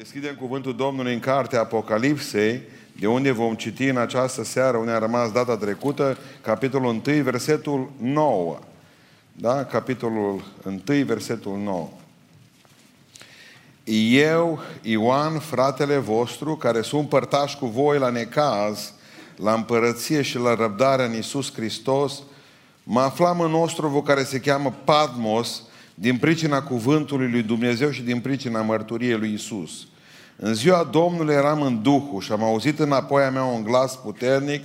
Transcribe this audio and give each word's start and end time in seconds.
Deschidem 0.00 0.34
cuvântul 0.34 0.76
Domnului 0.76 1.12
în 1.12 1.20
cartea 1.20 1.60
Apocalipsei, 1.60 2.62
de 2.98 3.06
unde 3.06 3.30
vom 3.30 3.54
citi 3.54 3.84
în 3.84 3.96
această 3.96 4.44
seară, 4.44 4.76
unde 4.76 4.90
a 4.90 4.98
rămas 4.98 5.32
data 5.32 5.56
trecută, 5.56 6.18
capitolul 6.42 7.00
1, 7.06 7.22
versetul 7.22 7.90
9. 7.98 8.58
Da? 9.32 9.64
Capitolul 9.64 10.44
1, 10.88 11.04
versetul 11.04 11.58
9. 11.58 11.88
Eu, 14.10 14.60
Ioan, 14.82 15.38
fratele 15.38 15.96
vostru, 15.96 16.56
care 16.56 16.80
sunt 16.80 17.08
părtași 17.08 17.56
cu 17.56 17.66
voi 17.66 17.98
la 17.98 18.10
necaz, 18.10 18.92
la 19.36 19.52
împărăție 19.52 20.22
și 20.22 20.38
la 20.38 20.54
răbdarea 20.54 21.04
în 21.04 21.14
Iisus 21.14 21.52
Hristos, 21.52 22.22
mă 22.82 23.00
aflam 23.00 23.40
în 23.40 23.50
nostru 23.50 24.02
care 24.06 24.22
se 24.22 24.40
cheamă 24.40 24.74
Padmos, 24.84 25.62
din 25.94 26.16
pricina 26.16 26.62
cuvântului 26.62 27.30
lui 27.30 27.42
Dumnezeu 27.42 27.90
și 27.90 28.02
din 28.02 28.20
pricina 28.20 28.62
mărturiei 28.62 29.18
lui 29.18 29.32
Isus. 29.32 29.88
În 30.42 30.54
ziua 30.54 30.88
Domnului 30.90 31.34
eram 31.34 31.62
în 31.62 31.82
Duhul 31.82 32.20
și 32.20 32.32
am 32.32 32.42
auzit 32.42 32.78
înapoi 32.78 33.22
a 33.22 33.30
mea 33.30 33.42
un 33.42 33.64
glas 33.64 33.96
puternic 33.96 34.64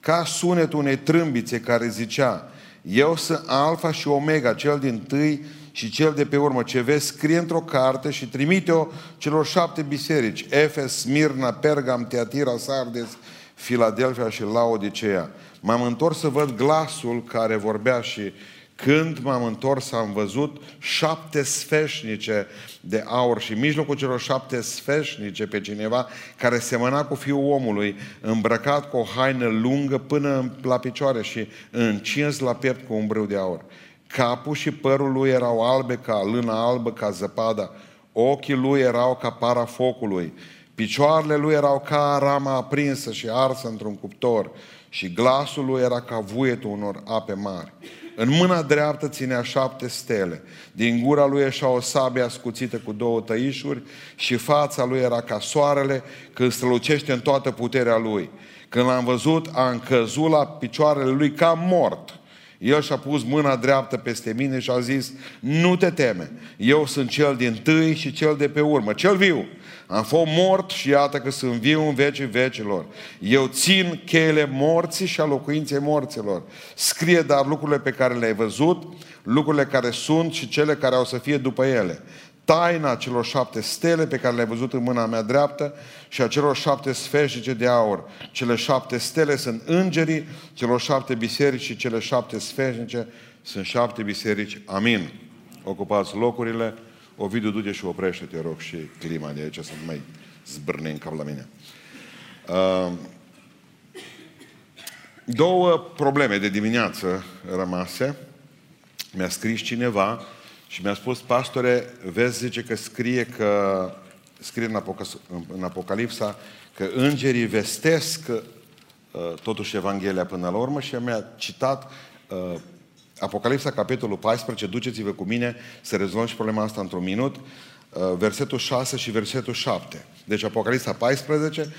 ca 0.00 0.24
sunetul 0.24 0.78
unei 0.78 0.96
trâmbițe 0.96 1.60
care 1.60 1.88
zicea 1.88 2.48
Eu 2.82 3.16
sunt 3.16 3.44
Alfa 3.46 3.92
și 3.92 4.08
Omega, 4.08 4.54
cel 4.54 4.78
din 4.78 4.98
tâi 5.08 5.44
și 5.72 5.90
cel 5.90 6.12
de 6.12 6.24
pe 6.24 6.36
urmă. 6.36 6.62
Ce 6.62 6.80
vezi, 6.80 7.06
scrie 7.06 7.38
într-o 7.38 7.60
carte 7.60 8.10
și 8.10 8.28
trimite-o 8.28 8.86
celor 9.18 9.46
șapte 9.46 9.82
biserici. 9.82 10.46
Efes, 10.50 10.98
Smirna, 10.98 11.52
Pergam, 11.52 12.06
Teatira, 12.06 12.56
Sardes, 12.58 13.08
Filadelfia 13.54 14.30
și 14.30 14.42
Laodicea. 14.42 15.30
M-am 15.60 15.82
întors 15.82 16.18
să 16.18 16.28
văd 16.28 16.56
glasul 16.56 17.22
care 17.22 17.56
vorbea 17.56 18.00
și 18.00 18.32
când 18.76 19.18
m-am 19.18 19.44
întors, 19.44 19.92
am 19.92 20.12
văzut 20.12 20.56
șapte 20.78 21.42
sfeșnice 21.42 22.46
de 22.80 23.04
aur 23.06 23.40
și 23.40 23.52
în 23.52 23.58
mijlocul 23.58 23.96
celor 23.96 24.20
șapte 24.20 24.60
sfeșnice 24.60 25.46
pe 25.46 25.60
cineva 25.60 26.06
care 26.36 26.58
semăna 26.58 27.04
cu 27.04 27.14
fiul 27.14 27.50
omului, 27.50 27.96
îmbrăcat 28.20 28.90
cu 28.90 28.96
o 28.96 29.04
haină 29.16 29.46
lungă 29.46 29.98
până 29.98 30.52
la 30.62 30.78
picioare 30.78 31.22
și 31.22 31.48
încins 31.70 32.38
la 32.38 32.54
piept 32.54 32.86
cu 32.86 32.94
un 32.94 33.06
brâu 33.06 33.26
de 33.26 33.36
aur. 33.36 33.64
Capul 34.06 34.54
și 34.54 34.70
părul 34.70 35.12
lui 35.12 35.30
erau 35.30 35.74
albe 35.74 35.94
ca 35.96 36.22
lână 36.22 36.52
albă, 36.52 36.92
ca 36.92 37.10
zăpada. 37.10 37.70
Ochii 38.12 38.54
lui 38.54 38.80
erau 38.80 39.16
ca 39.16 39.30
para 39.30 39.64
focului. 39.64 40.32
Picioarele 40.74 41.36
lui 41.36 41.54
erau 41.54 41.80
ca 41.80 42.18
rama 42.20 42.54
aprinsă 42.54 43.12
și 43.12 43.28
arsă 43.30 43.68
într-un 43.68 43.96
cuptor 43.96 44.50
și 44.88 45.12
glasul 45.12 45.64
lui 45.64 45.82
era 45.82 46.00
ca 46.00 46.18
vuietul 46.18 46.70
unor 46.70 47.02
ape 47.06 47.32
mari. 47.32 47.72
În 48.16 48.28
mâna 48.30 48.62
dreaptă 48.62 49.08
ținea 49.08 49.42
șapte 49.42 49.88
stele. 49.88 50.42
Din 50.72 51.02
gura 51.02 51.26
lui 51.26 51.42
ieșea 51.42 51.68
o 51.68 51.80
sabie 51.80 52.22
ascuțită 52.22 52.76
cu 52.76 52.92
două 52.92 53.20
tăișuri 53.20 53.82
și 54.14 54.36
fața 54.36 54.84
lui 54.84 54.98
era 54.98 55.20
ca 55.20 55.38
soarele 55.40 56.02
când 56.32 56.52
strălucește 56.52 57.12
în 57.12 57.20
toată 57.20 57.50
puterea 57.50 57.96
lui. 57.96 58.30
Când 58.68 58.86
l-am 58.86 59.04
văzut, 59.04 59.48
a 59.52 59.70
încăzut 59.70 60.30
la 60.30 60.46
picioarele 60.46 61.10
lui 61.10 61.32
ca 61.32 61.52
mort. 61.66 62.18
El 62.58 62.82
și-a 62.82 62.96
pus 62.96 63.22
mâna 63.22 63.56
dreaptă 63.56 63.96
peste 63.96 64.32
mine 64.36 64.58
și 64.58 64.70
a 64.70 64.80
zis, 64.80 65.12
nu 65.40 65.76
te 65.76 65.90
teme, 65.90 66.30
eu 66.56 66.86
sunt 66.86 67.08
cel 67.08 67.36
din 67.36 67.60
tâi 67.62 67.94
și 67.94 68.12
cel 68.12 68.36
de 68.36 68.48
pe 68.48 68.60
urmă, 68.60 68.92
cel 68.92 69.16
viu. 69.16 69.46
Am 69.86 70.02
fost 70.02 70.26
mort 70.26 70.70
și 70.70 70.88
iată 70.88 71.18
că 71.18 71.30
sunt 71.30 71.52
viu 71.52 71.88
în 71.88 71.94
vecii 71.94 72.26
vecilor. 72.26 72.84
Eu 73.18 73.46
țin 73.46 74.00
cheile 74.04 74.48
morții 74.52 75.06
și 75.06 75.20
a 75.20 75.24
locuinței 75.24 75.78
morților. 75.78 76.42
Scrie 76.74 77.20
dar 77.20 77.46
lucrurile 77.46 77.78
pe 77.78 77.90
care 77.90 78.14
le-ai 78.14 78.34
văzut, 78.34 78.82
lucrurile 79.22 79.64
care 79.64 79.90
sunt 79.90 80.32
și 80.32 80.48
cele 80.48 80.74
care 80.74 80.94
au 80.94 81.04
să 81.04 81.18
fie 81.18 81.36
după 81.36 81.64
ele. 81.64 82.02
Taina 82.44 82.94
celor 82.94 83.24
șapte 83.24 83.60
stele 83.60 84.06
pe 84.06 84.16
care 84.16 84.34
le-ai 84.34 84.46
văzut 84.46 84.72
în 84.72 84.82
mâna 84.82 85.06
mea 85.06 85.22
dreaptă 85.22 85.74
și 86.08 86.22
a 86.22 86.28
celor 86.28 86.56
șapte 86.56 86.92
sfeșnice 86.92 87.52
de 87.52 87.66
aur. 87.66 88.04
Cele 88.32 88.54
șapte 88.54 88.98
stele 88.98 89.36
sunt 89.36 89.62
îngerii, 89.66 90.26
celor 90.52 90.80
șapte 90.80 91.14
biserici 91.14 91.62
și 91.62 91.76
cele 91.76 91.98
șapte 91.98 92.38
sfeșnice 92.38 93.06
sunt 93.42 93.64
șapte 93.64 94.02
biserici. 94.02 94.60
Amin. 94.66 95.12
Ocupați 95.62 96.16
locurile. 96.16 96.74
Ovidiu, 97.16 97.50
du 97.50 97.72
și 97.72 97.84
oprește, 97.84 98.24
te 98.24 98.40
rog, 98.40 98.58
și 98.58 98.76
clima 98.98 99.32
de 99.32 99.40
aici 99.40 99.58
să 99.58 99.70
nu 99.80 99.86
mai 99.86 100.00
zbârne 100.46 100.90
în 100.90 100.98
cap 100.98 101.16
la 101.16 101.22
mine. 101.22 101.46
Uh, 102.48 102.92
două 105.24 105.78
probleme 105.78 106.38
de 106.38 106.48
dimineață 106.48 107.24
rămase. 107.56 108.16
Mi-a 109.12 109.28
scris 109.28 109.60
cineva 109.60 110.24
și 110.66 110.82
mi-a 110.82 110.94
spus, 110.94 111.20
pastore, 111.20 111.92
vezi, 112.12 112.38
zice 112.38 112.62
că 112.62 112.76
scrie 112.76 113.24
că 113.24 113.90
scrie 114.40 114.66
în, 114.66 114.74
Apoc- 114.74 115.20
în 115.56 115.62
Apocalipsa 115.62 116.38
că 116.74 116.88
îngerii 116.94 117.46
vestesc 117.46 118.28
uh, 118.28 119.34
totuși 119.42 119.76
Evanghelia 119.76 120.26
până 120.26 120.48
la 120.48 120.56
urmă 120.56 120.80
și 120.80 120.94
mi-a 120.94 121.24
citat 121.36 121.90
uh, 122.28 122.60
Apocalipsa, 123.24 123.70
capitolul 123.70 124.16
14, 124.16 124.66
duceți-vă 124.66 125.10
cu 125.10 125.24
mine 125.24 125.56
să 125.80 125.96
rezolvăm 125.96 126.26
și 126.26 126.34
problema 126.34 126.62
asta 126.62 126.80
într-un 126.80 127.02
minut, 127.02 127.36
uh, 127.36 128.02
versetul 128.18 128.58
6 128.58 128.96
și 128.96 129.10
versetul 129.10 129.52
7. 129.52 130.06
Deci 130.24 130.44
Apocalipsa 130.44 130.92
14, 130.92 131.72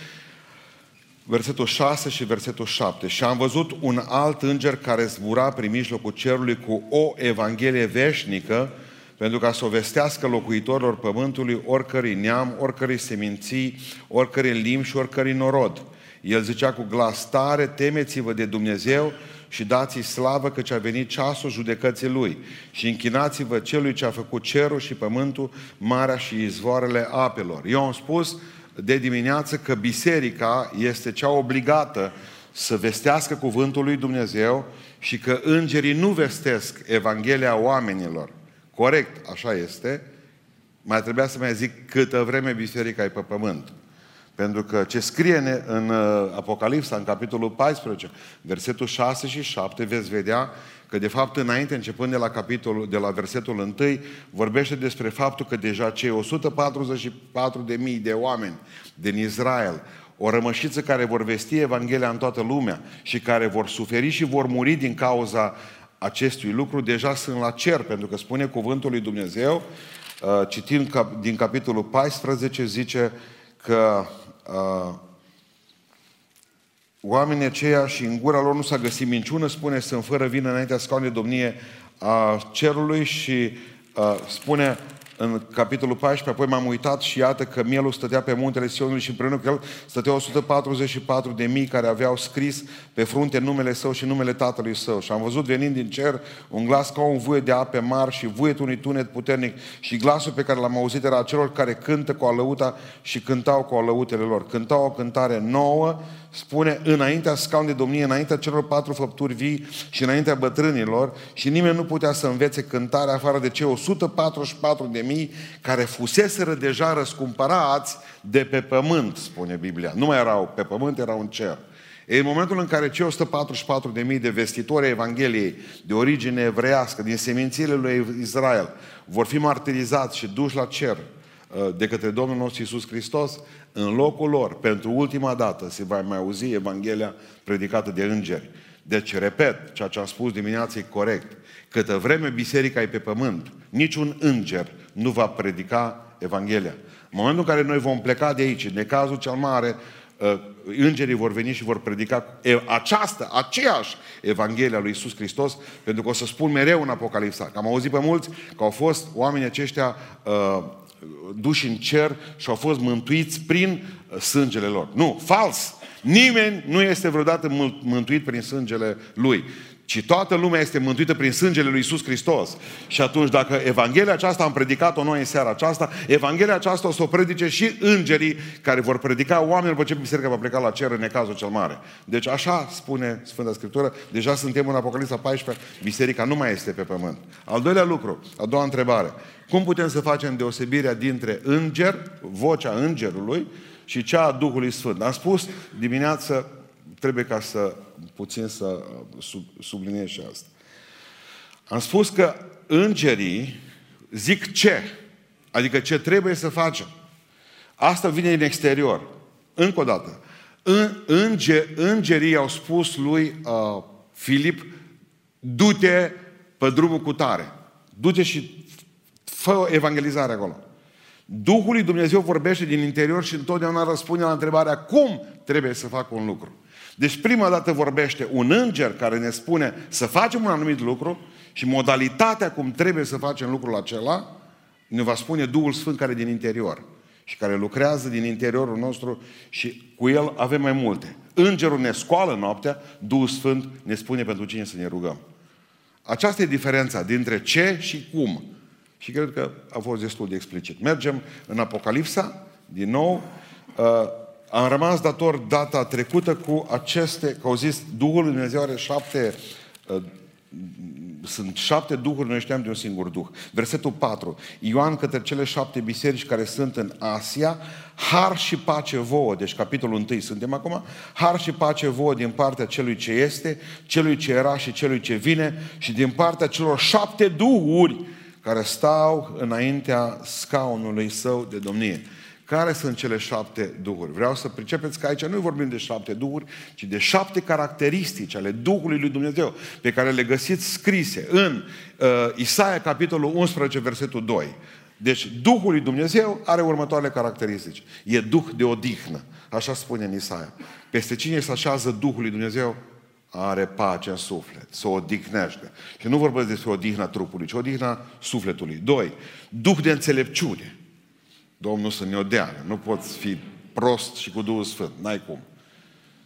versetul 1.24 1.66
6 1.66 2.10
și 2.10 2.24
versetul 2.24 2.66
7. 2.66 3.08
Și 3.08 3.24
am 3.24 3.38
văzut 3.38 3.72
un 3.82 4.02
alt 4.08 4.42
înger 4.42 4.76
care 4.76 5.06
zbura 5.06 5.50
prin 5.50 5.72
mijlocul 5.72 6.12
cerului 6.12 6.60
cu 6.68 6.84
o 6.90 7.14
evanghelie 7.16 7.86
veșnică, 7.86 8.72
pentru 9.18 9.40
ca 9.40 9.52
să 9.52 9.66
o 9.66 9.70
vestească 9.70 10.28
locuitorilor 10.28 10.98
pământului 10.98 11.62
oricărui 11.66 12.14
neam, 12.14 12.56
oricărui 12.60 12.98
seminții, 12.98 13.80
oricărui 14.08 14.62
limbi 14.62 14.88
și 14.88 14.98
oricărui 14.98 15.34
norod. 15.34 15.82
El 16.22 16.42
zicea 16.42 16.74
cu 16.74 16.86
glas 16.90 17.30
tare, 17.30 17.68
temeți-vă 17.68 18.34
de 18.34 18.46
Dumnezeu 18.46 19.12
și 19.56 19.66
dați-i 19.66 20.02
slavă 20.02 20.50
căci 20.50 20.72
a 20.72 20.78
venit 20.78 21.10
ceasul 21.10 21.50
judecății 21.50 22.08
Lui 22.08 22.38
și 22.72 22.88
închinați-vă 22.88 23.60
celui 23.60 23.94
ce 23.94 24.06
a 24.06 24.12
făcut 24.12 24.44
cerul 24.44 24.80
și 24.80 24.94
pământul, 24.94 25.52
marea 25.78 26.18
și 26.18 26.44
izvoarele 26.44 27.08
apelor. 27.12 27.62
Eu 27.66 27.86
am 27.86 27.92
spus 27.92 28.38
de 28.84 28.98
dimineață 28.98 29.58
că 29.58 29.76
biserica 29.76 30.72
este 30.78 31.12
cea 31.12 31.30
obligată 31.30 32.14
să 32.52 32.78
vestească 32.78 33.36
cuvântul 33.36 33.84
lui 33.84 33.96
Dumnezeu 33.96 34.66
și 35.00 35.20
că 35.20 35.40
îngerii 35.44 35.94
nu 35.94 36.10
vestesc 36.10 36.82
Evanghelia 36.88 37.58
oamenilor. 37.58 38.30
Corect, 38.74 39.30
așa 39.30 39.54
este. 39.54 40.02
Mai 40.82 41.02
trebuia 41.02 41.28
să 41.28 41.38
mai 41.38 41.54
zic 41.54 41.90
câtă 41.90 42.24
vreme 42.24 42.54
biserica 42.54 43.04
e 43.04 43.10
pe 43.10 43.22
pământ. 43.22 43.74
Pentru 44.36 44.64
că 44.64 44.84
ce 44.84 45.00
scrie 45.00 45.64
în 45.68 45.90
uh, 45.90 46.32
Apocalipsa, 46.36 46.96
în 46.96 47.04
capitolul 47.04 47.50
14, 47.50 48.10
versetul 48.42 48.88
6 48.88 49.28
și 49.28 49.42
7, 49.42 49.84
veți 49.84 50.10
vedea 50.10 50.50
că 50.90 50.98
de 50.98 51.08
fapt 51.08 51.38
înainte, 51.38 51.76
începând 51.76 52.12
de 52.12 52.18
la 52.18 52.30
capitolul, 52.30 52.90
de 52.90 52.98
la 52.98 53.10
versetul 53.10 53.60
1, 53.60 54.00
vorbește 54.30 54.76
despre 54.76 55.10
faptul 55.10 55.46
că 55.50 55.56
deja 55.56 55.90
cei 55.90 56.20
144.000 57.98 58.02
de 58.02 58.14
oameni 58.14 58.56
din 58.94 59.18
Israel, 59.18 59.82
o 60.18 60.30
rămășiță 60.30 60.82
care 60.82 61.06
vor 61.06 61.24
vesti 61.24 61.58
Evanghelia 61.58 62.10
în 62.10 62.18
toată 62.18 62.42
lumea 62.42 62.82
și 63.02 63.20
care 63.20 63.48
vor 63.48 63.68
suferi 63.68 64.10
și 64.10 64.24
vor 64.24 64.46
muri 64.46 64.74
din 64.74 64.94
cauza 64.94 65.56
acestui 65.98 66.52
lucru, 66.52 66.82
deja 66.82 67.16
sunt 67.16 67.40
la 67.40 67.52
cer, 67.52 67.82
pentru 67.82 68.08
că 68.08 68.18
spune 68.18 68.46
cuvântul 68.46 68.90
lui 68.90 69.00
Dumnezeu, 69.00 69.62
uh, 70.22 70.48
citind 70.48 71.06
din 71.20 71.36
capitolul 71.36 71.84
14, 71.84 72.66
zice 72.66 73.12
că 73.64 74.06
uh, 74.48 74.94
oamenii 77.02 77.46
aceia 77.46 77.88
și 77.88 78.06
în 78.06 78.20
gura 78.20 78.42
lor 78.42 78.56
nu 78.56 78.62
s-a 78.62 78.78
găsit 78.78 79.08
minciună, 79.08 79.48
spune, 79.48 79.80
sunt 79.80 80.06
fără 80.06 80.28
vină 80.28 80.50
înaintea 80.50 80.78
scaunului 80.78 81.14
domnie 81.14 81.56
a 81.98 82.50
cerului 82.52 83.04
și 83.04 83.52
uh, 83.96 84.16
spune 84.28 84.78
în 85.18 85.42
capitolul 85.54 85.96
14, 85.96 86.30
apoi 86.30 86.46
m-am 86.46 86.70
uitat 86.70 87.02
și 87.02 87.20
iată 87.20 87.44
că 87.44 87.64
mielul 87.64 87.92
stătea 87.92 88.22
pe 88.22 88.34
muntele 88.34 88.68
Sionului 88.68 89.02
și 89.02 89.10
împreună 89.10 89.38
cu 89.38 89.48
el 89.48 89.62
stăteau 89.86 90.16
144 90.16 91.32
de 91.32 91.46
mii 91.46 91.66
care 91.66 91.88
aveau 91.88 92.16
scris 92.16 92.64
pe 92.94 93.04
frunte 93.04 93.40
numele 93.40 93.74
său 93.74 93.92
și 93.92 94.06
numele 94.06 94.34
tatălui 94.34 94.76
său. 94.76 95.00
Și 95.00 95.12
am 95.12 95.22
văzut 95.22 95.46
venind 95.46 95.74
din 95.74 95.90
cer 95.90 96.22
un 96.50 96.66
glas 96.66 96.90
ca 96.92 97.02
un 97.02 97.18
vuie 97.18 97.40
de 97.40 97.52
ape 97.52 97.80
mari 97.80 98.12
și 98.12 98.28
vuietul 98.28 98.64
unui 98.64 98.78
tunet 98.78 99.12
puternic 99.12 99.58
și 99.80 99.98
glasul 99.98 100.32
pe 100.32 100.44
care 100.44 100.60
l-am 100.60 100.78
auzit 100.78 101.04
era 101.04 101.24
celor 101.24 101.52
care 101.52 101.74
cântă 101.74 102.14
cu 102.14 102.26
alăuta 102.26 102.78
și 103.02 103.20
cântau 103.20 103.64
cu 103.64 103.76
alăutele 103.76 104.24
lor. 104.24 104.48
Cântau 104.48 104.86
o 104.86 104.92
cântare 104.92 105.40
nouă, 105.40 106.00
spune, 106.36 106.80
înaintea 106.84 107.36
scaun 107.36 107.66
de 107.66 107.74
domnie, 107.74 108.04
înaintea 108.04 108.38
celor 108.38 108.68
patru 108.68 108.94
făpturi 108.94 109.34
vii 109.34 109.68
și 109.90 110.04
înaintea 110.04 110.36
bătrânilor 110.36 111.14
și 111.34 111.50
nimeni 111.50 111.76
nu 111.76 111.84
putea 111.84 112.12
să 112.12 112.28
învețe 112.28 112.64
cântarea 112.64 113.14
afară 113.14 113.40
de 113.40 113.50
cei 113.50 113.66
144 113.66 114.90
de 114.92 115.00
mii 115.00 115.32
care 115.62 115.82
fuseseră 115.82 116.54
deja 116.54 116.94
răscumpărați 116.94 117.98
de 118.22 118.44
pe 118.44 118.62
pământ, 118.62 119.18
spune 119.18 119.56
Biblia. 119.56 119.92
Nu 119.96 120.06
mai 120.06 120.20
erau 120.20 120.52
pe 120.56 120.64
pământ, 120.64 121.00
erau 121.00 121.20
în 121.20 121.28
cer. 121.28 121.58
E 122.08 122.18
în 122.18 122.26
momentul 122.26 122.60
în 122.60 122.68
care 122.68 122.90
cei 122.90 123.06
144 123.06 123.90
de 123.90 124.02
mii 124.02 124.20
de 124.20 124.30
vestitori 124.30 124.88
Evangheliei 124.88 125.56
de 125.86 125.94
origine 125.94 126.42
evreiască, 126.42 127.04
din 127.04 127.18
semințiile 127.18 127.74
lui 127.74 128.06
Israel, 128.22 128.70
vor 129.06 129.26
fi 129.26 129.38
martirizați 129.38 130.18
și 130.18 130.28
duși 130.28 130.56
la 130.56 130.66
cer, 130.66 130.98
uh, 130.98 131.25
de 131.78 131.88
către 131.88 132.10
Domnul 132.10 132.38
nostru 132.38 132.62
Iisus 132.62 132.88
Hristos, 132.88 133.40
în 133.72 133.96
locul 133.96 134.30
lor, 134.30 134.60
pentru 134.60 134.92
ultima 134.92 135.36
dată, 135.36 135.70
se 135.70 135.84
va 135.84 136.02
mai 136.02 136.18
auzi 136.18 136.54
Evanghelia 136.54 137.16
predicată 137.44 137.92
de 137.92 138.04
îngeri. 138.04 138.50
Deci, 138.84 139.16
repet, 139.16 139.74
ceea 139.74 139.88
ce 139.88 140.00
am 140.00 140.06
spus 140.06 140.32
dimineața 140.32 140.80
e 140.80 140.86
corect. 140.90 141.38
Câtă 141.70 141.98
vreme 141.98 142.30
biserica 142.30 142.82
e 142.82 142.88
pe 142.88 143.00
pământ, 143.00 143.52
niciun 143.70 144.18
înger 144.20 144.72
nu 144.94 145.10
va 145.10 145.28
predica 145.28 146.16
Evanghelia. 146.18 146.76
În 147.02 147.22
momentul 147.22 147.40
în 147.40 147.46
care 147.56 147.62
noi 147.62 147.80
vom 147.80 148.02
pleca 148.02 148.34
de 148.34 148.42
aici, 148.42 148.70
în 148.76 148.86
cazul 148.86 149.16
cel 149.16 149.32
mare, 149.32 149.76
uh, 150.18 150.40
îngerii 150.78 151.14
vor 151.14 151.32
veni 151.32 151.54
și 151.54 151.64
vor 151.64 151.82
predica 151.82 152.40
această, 152.66 153.30
aceeași 153.34 153.96
Evanghelia 154.22 154.80
lui 154.80 154.90
Isus 154.90 155.16
Hristos, 155.16 155.58
pentru 155.84 156.04
că 156.04 156.10
o 156.10 156.14
să 156.14 156.26
spun 156.26 156.52
mereu 156.52 156.82
în 156.82 156.90
Apocalipsa, 156.90 157.46
că 157.46 157.58
am 157.58 157.68
auzit 157.68 157.92
pe 157.92 158.00
mulți 158.00 158.30
că 158.30 158.64
au 158.64 158.70
fost 158.70 159.08
oamenii 159.14 159.48
aceștia 159.48 159.96
uh, 160.24 160.64
duși 161.36 161.68
în 161.68 161.76
cer 161.76 162.16
și 162.38 162.50
au 162.50 162.56
fost 162.56 162.80
mântuiți 162.80 163.42
prin 163.42 163.84
uh, 164.10 164.22
sângele 164.22 164.66
lor. 164.66 164.88
Nu, 164.94 165.22
fals! 165.26 165.74
Nimeni 166.02 166.64
nu 166.68 166.82
este 166.82 167.10
vreodată 167.10 167.78
mântuit 167.84 168.24
prin 168.24 168.42
sângele 168.42 168.98
lui 169.14 169.44
ci 169.86 170.04
toată 170.06 170.36
lumea 170.36 170.62
este 170.62 170.80
mântuită 170.80 171.14
prin 171.14 171.32
sângele 171.32 171.70
lui 171.70 171.80
Isus 171.80 172.04
Hristos. 172.04 172.58
Și 172.88 173.02
atunci, 173.02 173.30
dacă 173.30 173.54
Evanghelia 173.54 174.14
aceasta 174.14 174.44
am 174.44 174.54
predicat-o 174.54 175.04
noi 175.04 175.20
în 175.20 175.26
seara 175.26 175.50
aceasta, 175.50 175.90
Evanghelia 176.08 176.56
aceasta 176.56 176.88
o 176.88 176.92
să 176.92 177.04
o 177.04 177.06
predice 177.06 177.48
și 177.48 177.72
îngerii 177.80 178.36
care 178.62 178.82
vor 178.82 178.98
predica 178.98 179.42
oamenii 179.42 179.70
după 179.70 179.84
ce 179.84 179.94
biserica 179.94 180.30
va 180.30 180.38
pleca 180.38 180.60
la 180.60 180.72
cer 180.72 180.92
în 180.92 181.00
necazul 181.00 181.36
cel 181.36 181.48
mare. 181.48 181.78
Deci 182.06 182.28
așa 182.28 182.68
spune 182.72 183.22
Sfânta 183.24 183.54
Scriptură, 183.54 183.94
deja 184.12 184.36
suntem 184.36 184.68
în 184.68 184.76
Apocalipsa 184.76 185.18
14, 185.18 185.64
biserica 185.84 186.24
nu 186.24 186.36
mai 186.36 186.52
este 186.52 186.72
pe 186.72 186.82
pământ. 186.82 187.18
Al 187.44 187.62
doilea 187.62 187.84
lucru, 187.84 188.24
a 188.38 188.46
doua 188.46 188.64
întrebare, 188.64 189.14
cum 189.50 189.64
putem 189.64 189.88
să 189.88 190.02
facem 190.02 190.36
deosebirea 190.36 190.94
dintre 190.94 191.40
înger, 191.44 192.12
vocea 192.22 192.72
îngerului, 192.72 193.48
și 193.86 194.04
cea 194.04 194.26
a 194.26 194.32
Duhului 194.32 194.72
Sfânt? 194.72 195.02
Am 195.02 195.12
spus 195.12 195.48
dimineață 195.80 196.50
trebuie 197.00 197.24
ca 197.24 197.40
să 197.40 197.76
puțin 198.14 198.48
să 198.48 198.66
uh, 198.66 199.22
sub, 199.22 199.44
subliniez 199.60 200.08
și 200.08 200.22
asta. 200.32 200.48
Am 201.68 201.80
spus 201.80 202.10
că 202.10 202.36
îngerii 202.68 203.60
zic 204.12 204.52
ce, 204.52 204.82
adică 205.52 205.80
ce 205.80 206.00
trebuie 206.00 206.34
să 206.34 206.50
facem. 206.50 206.88
Asta 207.76 208.10
vine 208.10 208.30
din 208.30 208.46
exterior. 208.46 209.08
Încă 209.54 209.80
o 209.80 209.84
dată. 209.84 210.20
În, 210.64 211.04
înger, 211.06 211.68
îngerii 211.76 212.36
au 212.36 212.48
spus 212.50 212.96
lui 212.96 213.36
uh, 213.44 213.84
Filip, 214.14 214.66
du-te 215.40 216.12
pe 216.58 216.70
drumul 216.70 217.02
cu 217.02 217.14
tare. 217.14 217.52
Du-te 218.00 218.24
și 218.24 218.65
fă 219.46 219.68
evangelizare 219.72 220.34
acolo. 220.34 220.56
Duhul 221.26 221.74
lui 221.74 221.84
Dumnezeu 221.84 222.20
vorbește 222.20 222.66
din 222.66 222.80
interior 222.80 223.24
și 223.24 223.36
întotdeauna 223.36 223.84
răspunde 223.84 224.24
la 224.24 224.32
întrebarea 224.32 224.78
cum 224.78 225.22
trebuie 225.44 225.74
să 225.74 225.88
fac 225.88 226.12
un 226.12 226.26
lucru. 226.26 226.56
Deci 226.96 227.22
prima 227.22 227.50
dată 227.50 227.72
vorbește 227.72 228.28
un 228.32 228.52
înger 228.52 228.94
care 228.94 229.18
ne 229.18 229.30
spune 229.30 229.74
să 229.88 230.06
facem 230.06 230.44
un 230.44 230.52
anumit 230.52 230.80
lucru 230.80 231.20
și 231.54 231.66
modalitatea 231.66 232.52
cum 232.52 232.72
trebuie 232.72 233.04
să 233.04 233.18
facem 233.18 233.50
lucrul 233.50 233.76
acela 233.76 234.42
ne 234.88 235.02
va 235.02 235.16
spune 235.16 235.46
Duhul 235.46 235.74
Sfânt 235.74 235.98
care 235.98 236.12
e 236.12 236.16
din 236.16 236.28
interior 236.28 236.84
și 237.24 237.38
care 237.38 237.56
lucrează 237.56 238.10
din 238.10 238.24
interiorul 238.24 238.78
nostru 238.78 239.22
și 239.50 239.94
cu 239.96 240.10
el 240.10 240.34
avem 240.36 240.62
mai 240.62 240.72
multe. 240.72 241.16
Îngerul 241.34 241.80
ne 241.80 241.92
scoală 241.92 242.36
noaptea, 242.36 242.78
Duhul 243.00 243.28
Sfânt 243.28 243.70
ne 243.84 243.96
spune 243.96 244.24
pentru 244.24 244.46
cine 244.46 244.64
să 244.64 244.78
ne 244.78 244.88
rugăm. 244.88 245.20
Aceasta 246.02 246.42
e 246.42 246.46
diferența 246.46 247.04
dintre 247.04 247.42
ce 247.42 247.78
și 247.80 248.10
cum. 248.14 248.55
Și 249.06 249.12
cred 249.12 249.32
că 249.34 249.52
a 249.70 249.80
fost 249.80 250.02
destul 250.02 250.28
de 250.28 250.36
explicit. 250.36 250.82
Mergem 250.82 251.22
în 251.48 251.60
Apocalipsa, 251.60 252.46
din 252.66 252.90
nou, 252.90 253.22
uh, 253.78 253.86
am 254.50 254.68
rămas 254.68 255.02
dator 255.02 255.38
data 255.38 255.86
trecută 255.86 256.36
cu 256.36 256.68
aceste, 256.72 257.38
că 257.42 257.48
au 257.48 257.56
zis, 257.56 257.82
Duhul 257.98 258.24
Lui 258.24 258.32
Dumnezeu 258.32 258.62
are 258.62 258.76
șapte, 258.76 259.34
uh, 259.88 260.02
sunt 261.24 261.56
șapte 261.56 261.96
duhuri, 261.96 262.30
noi 262.30 262.40
știam 262.40 262.62
de 262.62 262.68
un 262.68 262.74
singur 262.74 263.08
duh. 263.08 263.28
Versetul 263.52 263.92
4. 263.92 264.38
Ioan 264.60 264.96
către 264.96 265.22
cele 265.22 265.44
șapte 265.44 265.80
biserici 265.80 266.26
care 266.26 266.44
sunt 266.44 266.78
în 266.78 266.94
Asia, 267.00 267.58
har 267.96 268.38
și 268.38 268.56
pace 268.58 268.98
vouă, 268.98 269.36
deci 269.36 269.56
capitolul 269.56 270.06
1 270.10 270.20
suntem 270.20 270.54
acum, 270.54 270.84
har 271.14 271.40
și 271.40 271.52
pace 271.52 271.88
vouă 271.88 272.14
din 272.14 272.30
partea 272.30 272.66
celui 272.66 272.96
ce 272.96 273.12
este, 273.12 273.60
celui 273.86 274.16
ce 274.16 274.32
era 274.32 274.58
și 274.58 274.72
celui 274.72 275.00
ce 275.00 275.16
vine 275.16 275.62
și 275.78 275.94
din 275.94 276.10
partea 276.10 276.48
celor 276.48 276.80
șapte 276.80 277.28
duhuri 277.28 278.06
care 278.46 278.62
stau 278.62 279.36
înaintea 279.40 280.20
scaunului 280.24 281.10
său 281.10 281.48
de 281.50 281.58
domnie. 281.58 282.02
Care 282.44 282.74
sunt 282.74 282.98
cele 282.98 283.18
șapte 283.18 283.74
duhuri? 283.82 284.12
Vreau 284.12 284.36
să 284.36 284.48
pricepeți 284.48 285.00
că 285.00 285.08
aici 285.08 285.26
nu 285.26 285.40
vorbim 285.40 285.70
de 285.70 285.78
șapte 285.78 286.14
duhuri, 286.14 286.46
ci 286.76 286.84
de 286.84 286.98
șapte 286.98 287.40
caracteristici 287.40 288.36
ale 288.36 288.52
Duhului 288.52 289.00
lui 289.00 289.10
Dumnezeu, 289.10 289.54
pe 289.82 289.94
care 289.94 290.12
le 290.12 290.24
găsiți 290.24 290.72
scrise 290.72 291.28
în 291.32 291.64
uh, 291.98 292.08
Isaia, 292.36 292.82
capitolul 292.82 293.32
11, 293.36 293.80
versetul 293.80 294.26
2. 294.26 294.56
Deci 294.98 295.28
Duhul 295.42 295.72
lui 295.72 295.82
Dumnezeu 295.82 296.42
are 296.46 296.62
următoarele 296.62 297.10
caracteristici. 297.10 297.84
E 298.04 298.20
Duh 298.20 298.46
de 298.56 298.64
odihnă. 298.64 299.24
Așa 299.50 299.74
spune 299.74 300.06
în 300.06 300.14
Isaia. 300.14 300.54
Peste 300.90 301.16
cine 301.16 301.40
se 301.40 301.52
așează 301.52 301.96
Duhul 302.00 302.22
lui 302.22 302.32
Dumnezeu, 302.32 302.76
are 303.36 303.66
pace 303.66 304.10
în 304.10 304.16
suflet, 304.16 304.68
să 304.70 304.88
odihnește. 304.88 305.72
Și 306.00 306.08
nu 306.08 306.18
vorbesc 306.18 306.48
despre 306.48 306.70
odihna 306.70 307.08
trupului, 307.08 307.46
ci 307.46 307.54
odihna 307.54 308.00
sufletului. 308.20 308.82
Doi, 308.84 309.12
Duh 309.50 309.78
de 309.82 309.92
înțelepciune. 309.92 310.76
Domnul 311.58 311.92
să 311.92 312.06
ne 312.06 312.18
odeană. 312.18 312.64
Nu 312.68 312.78
poți 312.78 313.18
fi 313.18 313.38
prost 313.74 314.16
și 314.16 314.32
cu 314.32 314.42
Duhul 314.42 314.64
Sfânt. 314.64 314.92
N-ai 315.02 315.22
cum. 315.28 315.40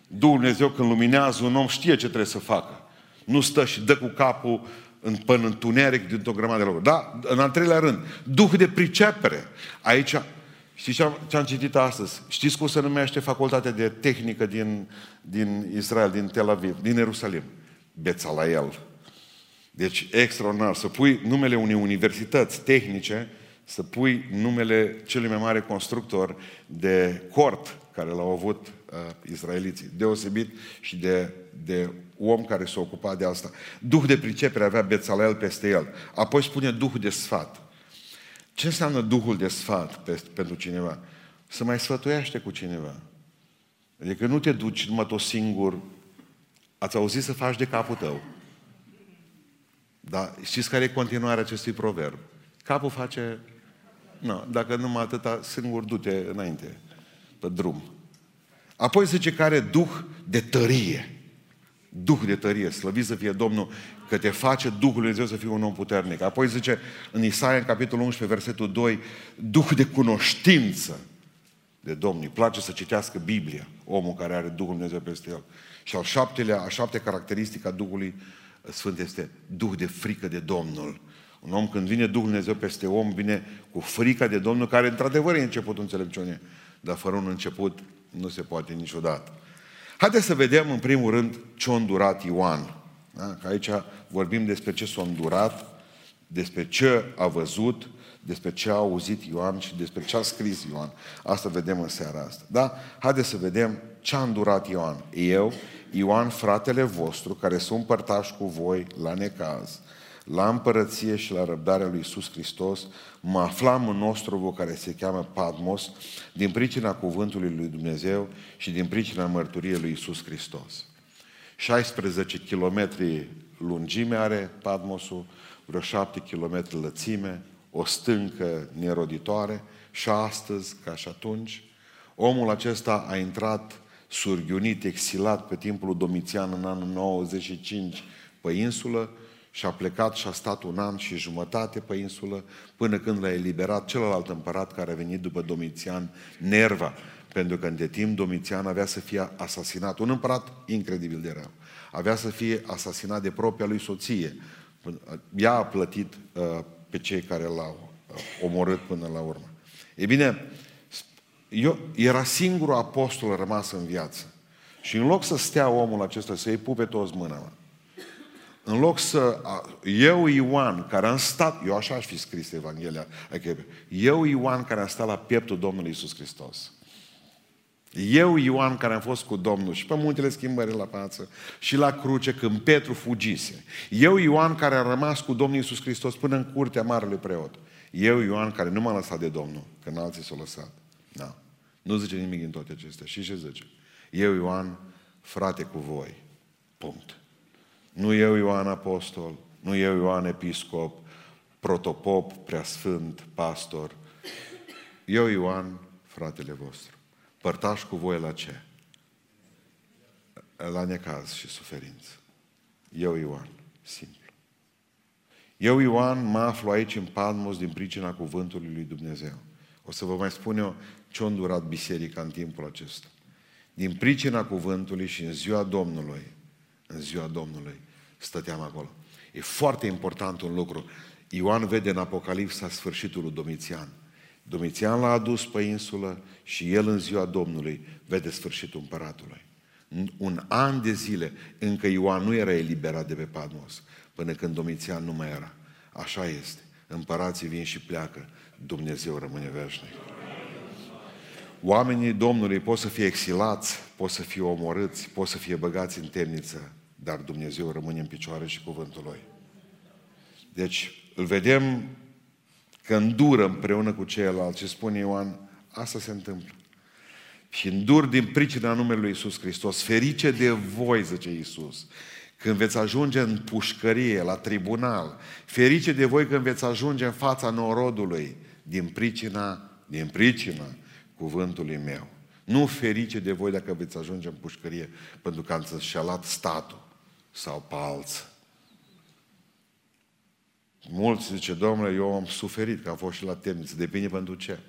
Duhul 0.08 0.36
Dumnezeu 0.38 0.70
când 0.70 0.90
luminează 0.90 1.44
un 1.44 1.56
om 1.56 1.68
știe 1.68 1.96
ce 1.96 2.06
trebuie 2.06 2.26
să 2.26 2.40
facă. 2.40 2.82
Nu 3.26 3.42
stă 3.42 3.66
și 3.66 3.82
dă 3.82 3.98
cu 3.98 4.06
capul 4.06 4.68
în, 5.02 5.16
până 5.16 5.46
întuneric 5.46 6.08
dintr-o 6.08 6.32
grămadă 6.32 6.58
de 6.58 6.64
lucruri. 6.64 6.86
Da, 6.86 7.20
în 7.22 7.40
al 7.40 7.50
treilea 7.50 7.80
rând, 7.80 8.00
Duh 8.24 8.52
de 8.58 8.68
pricepere. 8.68 9.48
Aici, 9.82 10.16
știți 10.80 10.98
ce 10.98 11.04
am, 11.04 11.20
ce 11.28 11.38
am 11.38 11.44
citit 11.44 11.76
astăzi? 11.76 12.22
Știți 12.28 12.58
cum 12.58 12.68
se 12.68 12.80
numește 12.80 13.20
facultatea 13.20 13.72
de 13.72 13.90
tehnică 13.90 14.46
din, 14.46 14.90
din 15.22 15.72
Israel, 15.76 16.12
din 16.12 16.28
Tel 16.28 16.50
Aviv, 16.50 16.82
din 16.82 16.96
Ierusalim? 16.96 17.44
Bețalael. 17.94 18.80
Deci, 19.72 20.08
extraordinar, 20.12 20.76
să 20.76 20.88
pui 20.88 21.20
numele 21.24 21.56
unei 21.56 21.76
universități 21.76 22.62
tehnice 22.62 23.30
să 23.64 23.84
pui 23.84 24.26
numele 24.32 25.02
celui 25.06 25.30
mai 25.30 25.38
mare 25.38 25.62
constructor 25.62 26.36
de 26.66 27.22
cort 27.32 27.78
care 27.96 28.10
l-au 28.10 28.32
avut 28.32 28.68
uh, 28.68 28.98
israeliții. 29.32 29.90
Deosebit 29.98 30.50
și 30.82 30.98
de, 30.98 31.34
de 31.66 31.90
om 32.18 32.46
care 32.46 32.66
s-a 32.66 32.80
ocupat 32.80 33.18
de 33.18 33.26
asta. 33.26 33.50
Duh 33.80 34.04
de 34.06 34.18
pricepere 34.18 34.64
avea 34.64 34.82
Bețalel 34.82 35.36
peste 35.36 35.70
el. 35.70 35.88
Apoi 36.16 36.44
spune 36.44 36.72
Duhul 36.72 37.00
de 37.00 37.10
sfat. 37.10 37.69
Ce 38.60 38.66
înseamnă 38.66 39.02
Duhul 39.02 39.38
de 39.38 39.48
sfat 39.48 40.04
pe, 40.04 40.24
pentru 40.34 40.56
cineva? 40.56 41.00
Să 41.48 41.64
mai 41.64 41.80
sfătuiește 41.80 42.40
cu 42.40 42.52
cineva. 42.52 42.96
Adică 44.02 44.26
nu 44.26 44.40
te 44.40 44.52
duci 44.52 44.88
numai 44.88 45.06
tot 45.06 45.20
singur. 45.20 45.78
Ați 46.78 46.96
auzit 46.96 47.24
să 47.24 47.34
faci 47.34 47.58
de 47.58 47.66
capul 47.66 47.96
tău. 47.96 48.22
Dar 50.00 50.36
știți 50.44 50.70
care 50.70 50.84
e 50.84 50.88
continuarea 50.88 51.44
acestui 51.44 51.72
proverb? 51.72 52.18
Capul 52.64 52.90
face 52.90 53.40
nu, 54.18 54.48
dacă 54.52 54.76
numai 54.76 55.04
atâta, 55.04 55.40
singur 55.44 55.84
du-te 55.84 56.26
înainte, 56.32 56.80
pe 57.40 57.50
drum. 57.50 57.84
Apoi 58.76 59.06
zice 59.06 59.34
că 59.34 59.44
are 59.44 59.60
duh 59.60 60.00
de 60.28 60.42
tărie. 60.42 61.19
Duh 61.90 62.20
de 62.26 62.36
tărie, 62.36 62.70
slăvit 62.70 63.06
să 63.06 63.16
fie 63.16 63.32
Domnul, 63.32 63.72
că 64.10 64.18
te 64.18 64.30
face 64.30 64.70
Duhul 64.70 65.02
Lui 65.02 65.12
Dumnezeu 65.12 65.26
să 65.26 65.36
fii 65.36 65.48
un 65.48 65.64
om 65.64 65.74
puternic. 65.74 66.22
Apoi 66.22 66.48
zice 66.48 66.80
în 67.12 67.24
Isaia, 67.24 67.58
în 67.58 67.66
capitolul 67.66 68.06
11, 68.06 68.36
versetul 68.36 68.72
2, 68.72 69.00
Duh 69.36 69.70
de 69.76 69.86
cunoștință 69.86 71.00
de 71.80 71.94
Domnul. 71.94 72.24
Îi 72.24 72.30
place 72.30 72.62
să 72.62 72.72
citească 72.72 73.22
Biblia, 73.26 73.68
omul 73.86 74.14
care 74.14 74.34
are 74.34 74.48
Duhul 74.48 74.74
Dumnezeu 74.74 75.00
peste 75.00 75.30
el. 75.30 75.44
Și 75.84 75.96
al 75.96 76.04
șaptelea, 76.04 76.62
a 76.62 76.70
șapte 76.70 77.00
caracteristică 77.00 77.68
a 77.68 77.72
Duhului 77.72 78.16
Sfânt 78.72 79.00
este 79.00 79.30
Duh 79.46 79.72
de 79.78 79.86
frică 79.86 80.28
de 80.28 80.40
Domnul. 80.40 81.00
Un 81.40 81.54
om 81.54 81.68
când 81.68 81.88
vine 81.88 82.08
Duhul 82.08 82.28
Dumnezeu 82.28 82.54
peste 82.54 82.88
om, 82.88 83.14
vine 83.14 83.44
cu 83.72 83.80
frica 83.80 84.28
de 84.28 84.40
Domnul, 84.40 84.68
care 84.68 84.88
într-adevăr 84.88 85.36
e 85.36 85.42
începutul 85.42 85.84
înțelepciunii, 85.84 86.40
dar 86.80 86.96
fără 86.96 87.16
un 87.16 87.28
început 87.28 87.80
nu 88.10 88.28
se 88.28 88.42
poate 88.42 88.74
niciodată. 88.74 89.32
Haideți 90.00 90.26
să 90.26 90.36
vedem 90.36 90.72
în 90.72 90.80
primul 90.80 91.12
rând 91.12 91.40
ce 91.56 91.72
a 91.72 91.76
îndurat 91.76 92.24
Ioan. 92.24 92.76
Da? 93.16 93.38
Că 93.42 93.48
aici 93.48 93.70
vorbim 94.08 94.46
despre 94.46 94.74
ce 94.74 94.86
s-a 94.86 95.02
îndurat, 95.02 95.66
despre 96.28 96.68
ce 96.68 97.04
a 97.18 97.28
văzut, 97.28 97.90
despre 98.22 98.54
ce 98.54 98.70
a 98.70 98.74
auzit 98.74 99.24
Ioan 99.24 99.60
și 99.60 99.76
despre 99.78 100.04
ce 100.04 100.18
a 100.18 100.22
scris 100.22 100.66
Ioan. 100.72 100.92
Asta 101.24 101.50
vedem 101.50 101.82
în 101.82 101.88
seara 101.88 102.26
asta. 102.28 102.44
Da? 102.48 102.74
Haideți 103.00 103.30
să 103.30 103.38
vedem 103.38 103.80
ce 104.00 104.16
a 104.16 104.22
îndurat 104.22 104.70
Ioan. 104.70 105.04
Eu, 105.14 105.54
Ioan, 105.92 106.30
fratele 106.30 106.84
vostru, 106.84 107.34
care 107.34 107.58
sunt 107.58 107.86
părtași 107.86 108.34
cu 108.38 108.46
voi 108.46 108.88
la 109.02 109.14
necaz, 109.14 109.80
la 110.34 110.50
împărăție 110.50 111.16
și 111.16 111.34
la 111.34 111.46
răbdarea 111.46 111.88
lui 111.88 111.98
Iisus 111.98 112.32
Hristos, 112.32 112.88
mă 113.20 113.40
aflam 113.40 113.90
în 113.90 113.98
nostru 113.98 114.54
care 114.58 114.76
se 114.76 114.96
cheamă 114.96 115.30
Patmos, 115.34 115.92
din 116.34 116.52
pricina 116.52 116.94
cuvântului 116.94 117.54
lui 117.56 117.68
Dumnezeu 117.68 118.28
și 118.58 118.72
din 118.72 118.86
pricina 118.86 119.26
mărturiei 119.26 119.80
lui 119.80 119.90
Iisus 119.90 120.24
Hristos. 120.24 120.86
16 121.56 122.40
km 122.40 122.90
lungime 123.58 124.16
are 124.16 124.52
Patmosul, 124.62 125.26
vreo 125.66 125.82
7 125.82 126.20
km 126.20 126.82
lățime, 126.82 127.42
o 127.72 127.86
stâncă 127.86 128.70
neroditoare 128.80 129.64
și 129.92 130.10
astăzi, 130.10 130.76
ca 130.84 130.96
și 130.96 131.08
atunci, 131.08 131.64
omul 132.16 132.50
acesta 132.50 133.06
a 133.10 133.18
intrat 133.18 133.82
surghiunit, 134.08 134.84
exilat 134.84 135.48
pe 135.48 135.56
timpul 135.56 135.88
lui 135.88 135.98
Domitian 135.98 136.54
în 136.54 136.66
anul 136.66 136.88
95 136.88 138.04
pe 138.42 138.52
insulă 138.52 139.10
și 139.52 139.66
a 139.66 139.70
plecat 139.70 140.16
și 140.16 140.28
a 140.28 140.32
stat 140.32 140.64
un 140.64 140.78
an 140.78 140.98
și 140.98 141.18
jumătate 141.18 141.80
pe 141.80 141.96
insulă 141.96 142.44
până 142.76 143.00
când 143.00 143.24
l-a 143.24 143.32
eliberat 143.32 143.86
celălalt 143.86 144.28
împărat 144.28 144.74
care 144.74 144.92
a 144.92 144.96
venit 144.96 145.22
după 145.22 145.42
Domitian, 145.42 146.10
Nerva, 146.38 146.94
pentru 147.34 147.58
că 147.58 147.68
între 147.68 147.88
timp 147.88 148.16
Domitian 148.16 148.68
avea 148.68 148.86
să 148.86 149.00
fie 149.00 149.32
asasinat. 149.38 150.00
Un 150.00 150.10
împărat 150.10 150.48
incredibil 150.66 151.22
de 151.22 151.32
rău. 151.34 151.52
Avea 151.92 152.16
să 152.16 152.30
fie 152.30 152.64
asasinat 152.66 153.22
de 153.22 153.32
propria 153.32 153.66
lui 153.66 153.80
soție. 153.80 154.36
Ea 155.36 155.54
a 155.54 155.66
plătit 155.66 156.14
uh, 156.34 156.60
pe 156.90 156.98
cei 156.98 157.22
care 157.22 157.44
l-au 157.44 157.92
uh, 158.08 158.16
omorât 158.44 158.80
până 158.80 159.08
la 159.14 159.20
urmă. 159.20 159.50
E 159.96 160.06
bine, 160.06 160.46
eu, 161.50 161.80
era 161.96 162.24
singurul 162.24 162.74
apostol 162.74 163.36
rămas 163.36 163.72
în 163.72 163.86
viață. 163.86 164.26
Și 164.82 164.98
în 164.98 165.08
loc 165.08 165.24
să 165.24 165.38
stea 165.38 165.70
omul 165.70 166.02
acesta, 166.02 166.36
să-i 166.36 166.58
pupe 166.58 166.86
toți 166.86 167.16
mâna, 167.16 167.52
în 168.70 168.80
loc 168.80 169.00
să... 169.00 169.42
Eu, 169.84 170.28
Ioan, 170.28 170.88
care 170.88 171.08
am 171.08 171.18
stat... 171.18 171.66
Eu 171.66 171.76
așa 171.76 171.96
aș 171.96 172.06
fi 172.06 172.18
scris 172.18 172.52
Evanghelia. 172.52 173.08
Adică, 173.32 173.58
eu, 173.88 174.24
Ioan, 174.24 174.64
care 174.64 174.82
am 174.82 174.88
stat 174.88 175.08
la 175.08 175.18
pieptul 175.18 175.60
Domnului 175.60 175.90
Isus 175.90 176.16
Hristos. 176.16 176.72
Eu, 177.94 178.38
Ioan, 178.38 178.78
care 178.78 178.94
am 178.94 179.02
fost 179.02 179.24
cu 179.24 179.36
Domnul 179.36 179.74
și 179.74 179.86
pe 179.86 179.96
muntele 179.96 180.30
schimbării 180.30 180.76
la 180.76 180.86
față 180.86 181.30
și 181.60 181.76
la 181.76 181.92
cruce 181.92 182.34
când 182.34 182.60
Petru 182.60 182.94
fugise. 182.94 183.64
Eu, 183.90 184.18
Ioan, 184.18 184.56
care 184.56 184.76
am 184.76 184.88
rămas 184.88 185.22
cu 185.22 185.34
Domnul 185.34 185.60
Isus 185.60 185.82
Hristos 185.82 186.16
până 186.16 186.36
în 186.36 186.44
curtea 186.54 186.84
Marelui 186.84 187.18
Preot. 187.18 187.56
Eu, 187.92 188.20
Ioan, 188.20 188.52
care 188.52 188.70
nu 188.70 188.82
m-a 188.82 188.96
lăsat 188.96 189.20
de 189.20 189.30
Domnul, 189.30 189.64
când 189.84 189.98
alții 189.98 190.24
s-au 190.24 190.38
lăsat. 190.38 190.72
Da. 191.14 191.36
Nu 191.82 191.98
zice 191.98 192.16
nimic 192.16 192.40
din 192.40 192.50
toate 192.50 192.72
acestea. 192.72 193.06
Și 193.06 193.24
ce 193.24 193.36
zice? 193.36 193.64
Eu, 194.12 194.34
Ioan, 194.34 194.80
frate 195.22 195.64
cu 195.64 195.80
voi. 195.80 196.16
Punct. 196.78 197.19
Nu 197.94 198.14
eu, 198.14 198.36
Ioan 198.36 198.68
Apostol, 198.68 199.38
nu 199.60 199.76
eu, 199.76 199.96
Ioan 199.96 200.26
Episcop, 200.26 201.08
protopop, 201.60 202.34
preasfânt, 202.34 203.28
pastor. 203.34 203.96
Eu, 205.06 205.28
Ioan, 205.28 205.80
fratele 206.04 206.54
vostru. 206.54 206.98
Părtaș 207.42 207.84
cu 207.84 207.96
voi 207.96 208.20
la 208.20 208.32
ce? 208.32 208.62
La 210.56 210.86
necaz 210.86 211.32
și 211.32 211.48
suferință. 211.48 212.10
Eu, 212.92 213.16
Ioan, 213.16 213.48
simplu. 213.82 214.18
Eu, 215.58 215.80
Ioan, 215.80 216.26
mă 216.26 216.40
aflu 216.40 216.70
aici 216.70 216.96
în 216.96 217.06
Palmos 217.06 217.58
din 217.58 217.70
pricina 217.70 218.14
cuvântului 218.14 218.74
lui 218.74 218.84
Dumnezeu. 218.84 219.38
O 219.84 219.92
să 219.92 220.06
vă 220.06 220.16
mai 220.16 220.32
spun 220.32 220.58
eu 220.58 220.76
ce 221.08 221.24
a 221.24 221.26
îndurat 221.26 221.64
biserica 221.64 222.22
în 222.22 222.30
timpul 222.30 222.66
acesta. 222.66 223.08
Din 223.74 223.96
pricina 223.96 224.46
cuvântului 224.46 225.06
și 225.06 225.24
în 225.24 225.34
ziua 225.34 225.64
Domnului, 225.64 226.32
în 226.94 227.02
ziua 227.02 227.28
Domnului, 227.28 227.80
stăteam 228.18 228.62
acolo. 228.62 228.92
E 229.32 229.42
foarte 229.42 229.88
important 229.88 230.42
un 230.42 230.54
lucru. 230.54 230.86
Ioan 231.30 231.68
vede 231.68 231.90
în 231.90 231.98
Apocalipsa 231.98 232.70
sfârșitul 232.70 233.22
lui 233.22 233.32
Domitian. 233.32 233.90
Domitian 234.44 235.00
l-a 235.00 235.12
adus 235.12 235.46
pe 235.46 235.62
insulă 235.62 236.24
și 236.44 236.74
el 236.74 236.88
în 236.88 237.00
ziua 237.00 237.26
Domnului 237.26 237.88
vede 238.06 238.30
sfârșitul 238.30 238.80
împăratului. 238.80 239.46
Un 240.18 240.44
an 240.48 240.82
de 240.82 240.94
zile 240.94 241.32
încă 241.60 241.88
Ioan 241.88 242.24
nu 242.24 242.34
era 242.34 242.54
eliberat 242.54 243.08
de 243.08 243.14
pe 243.16 243.26
Patmos, 243.26 243.84
până 244.16 244.34
când 244.34 244.56
Domitian 244.56 245.04
nu 245.04 245.14
mai 245.14 245.30
era. 245.30 245.54
Așa 245.94 246.26
este. 246.26 246.62
Împărații 246.88 247.48
vin 247.48 247.64
și 247.64 247.80
pleacă, 247.80 248.30
Dumnezeu 248.66 249.18
rămâne 249.18 249.50
veșnic. 249.50 249.92
Oamenii 251.62 252.14
Domnului 252.14 252.60
pot 252.60 252.78
să 252.78 252.88
fie 252.88 253.06
exilați, 253.06 253.78
pot 253.96 254.10
să 254.10 254.22
fie 254.22 254.42
omorâți, 254.42 255.10
pot 255.10 255.28
să 255.28 255.38
fie 255.38 255.56
băgați 255.56 256.00
în 256.00 256.08
temniță, 256.08 256.72
dar 257.04 257.18
Dumnezeu 257.18 257.72
rămâne 257.72 258.00
în 258.00 258.06
picioare 258.06 258.46
și 258.46 258.64
cuvântul 258.64 259.02
Lui. 259.06 259.20
Deci 260.54 260.92
îl 261.16 261.26
vedem 261.26 261.84
că 262.84 262.96
îndură 262.96 263.46
împreună 263.46 263.94
cu 263.94 264.04
ceilalți 264.04 264.60
și 264.60 264.68
spune 264.68 264.98
Ioan, 264.98 265.50
asta 265.72 266.00
se 266.00 266.12
întâmplă. 266.12 266.54
Și 267.50 267.68
îndur 267.68 268.06
din 268.06 268.26
pricina 268.26 268.74
numelui 268.74 269.02
lui 269.02 269.10
Iisus 269.10 269.40
Hristos. 269.40 269.82
Ferice 269.82 270.32
de 270.32 270.50
voi, 270.50 271.04
zice 271.04 271.30
Iisus, 271.30 271.88
când 272.38 272.56
veți 272.56 272.78
ajunge 272.78 273.20
în 273.20 273.38
pușcărie, 273.38 274.22
la 274.22 274.36
tribunal. 274.36 275.18
Ferice 275.46 275.92
de 275.92 276.06
voi 276.06 276.28
când 276.28 276.42
veți 276.42 276.66
ajunge 276.66 277.06
în 277.06 277.12
fața 277.12 277.50
norodului, 277.50 278.36
din 278.64 278.88
pricina, 278.88 279.72
din 279.86 280.08
pricina 280.08 280.66
cuvântului 281.16 281.78
meu. 281.78 282.08
Nu 282.44 282.66
ferice 282.66 283.20
de 283.20 283.32
voi 283.32 283.52
dacă 283.52 283.74
veți 283.74 283.98
ajunge 283.98 284.28
în 284.28 284.34
pușcărie 284.34 284.90
pentru 285.22 285.42
că 285.42 285.54
ați 285.54 285.74
înșelat 285.74 286.24
statul 286.24 286.89
sau 287.40 287.66
pe 287.70 287.76
alții. 287.76 288.24
Mulți 290.90 291.34
zice, 291.34 291.54
domnule, 291.54 291.94
eu 291.94 292.14
am 292.14 292.26
suferit 292.26 292.84
că 292.84 292.90
am 292.90 292.98
fost 292.98 293.18
și 293.18 293.24
la 293.24 293.36
temniță. 293.36 293.76
Depinde 293.76 294.08
pentru 294.08 294.36
ce. 294.36 294.60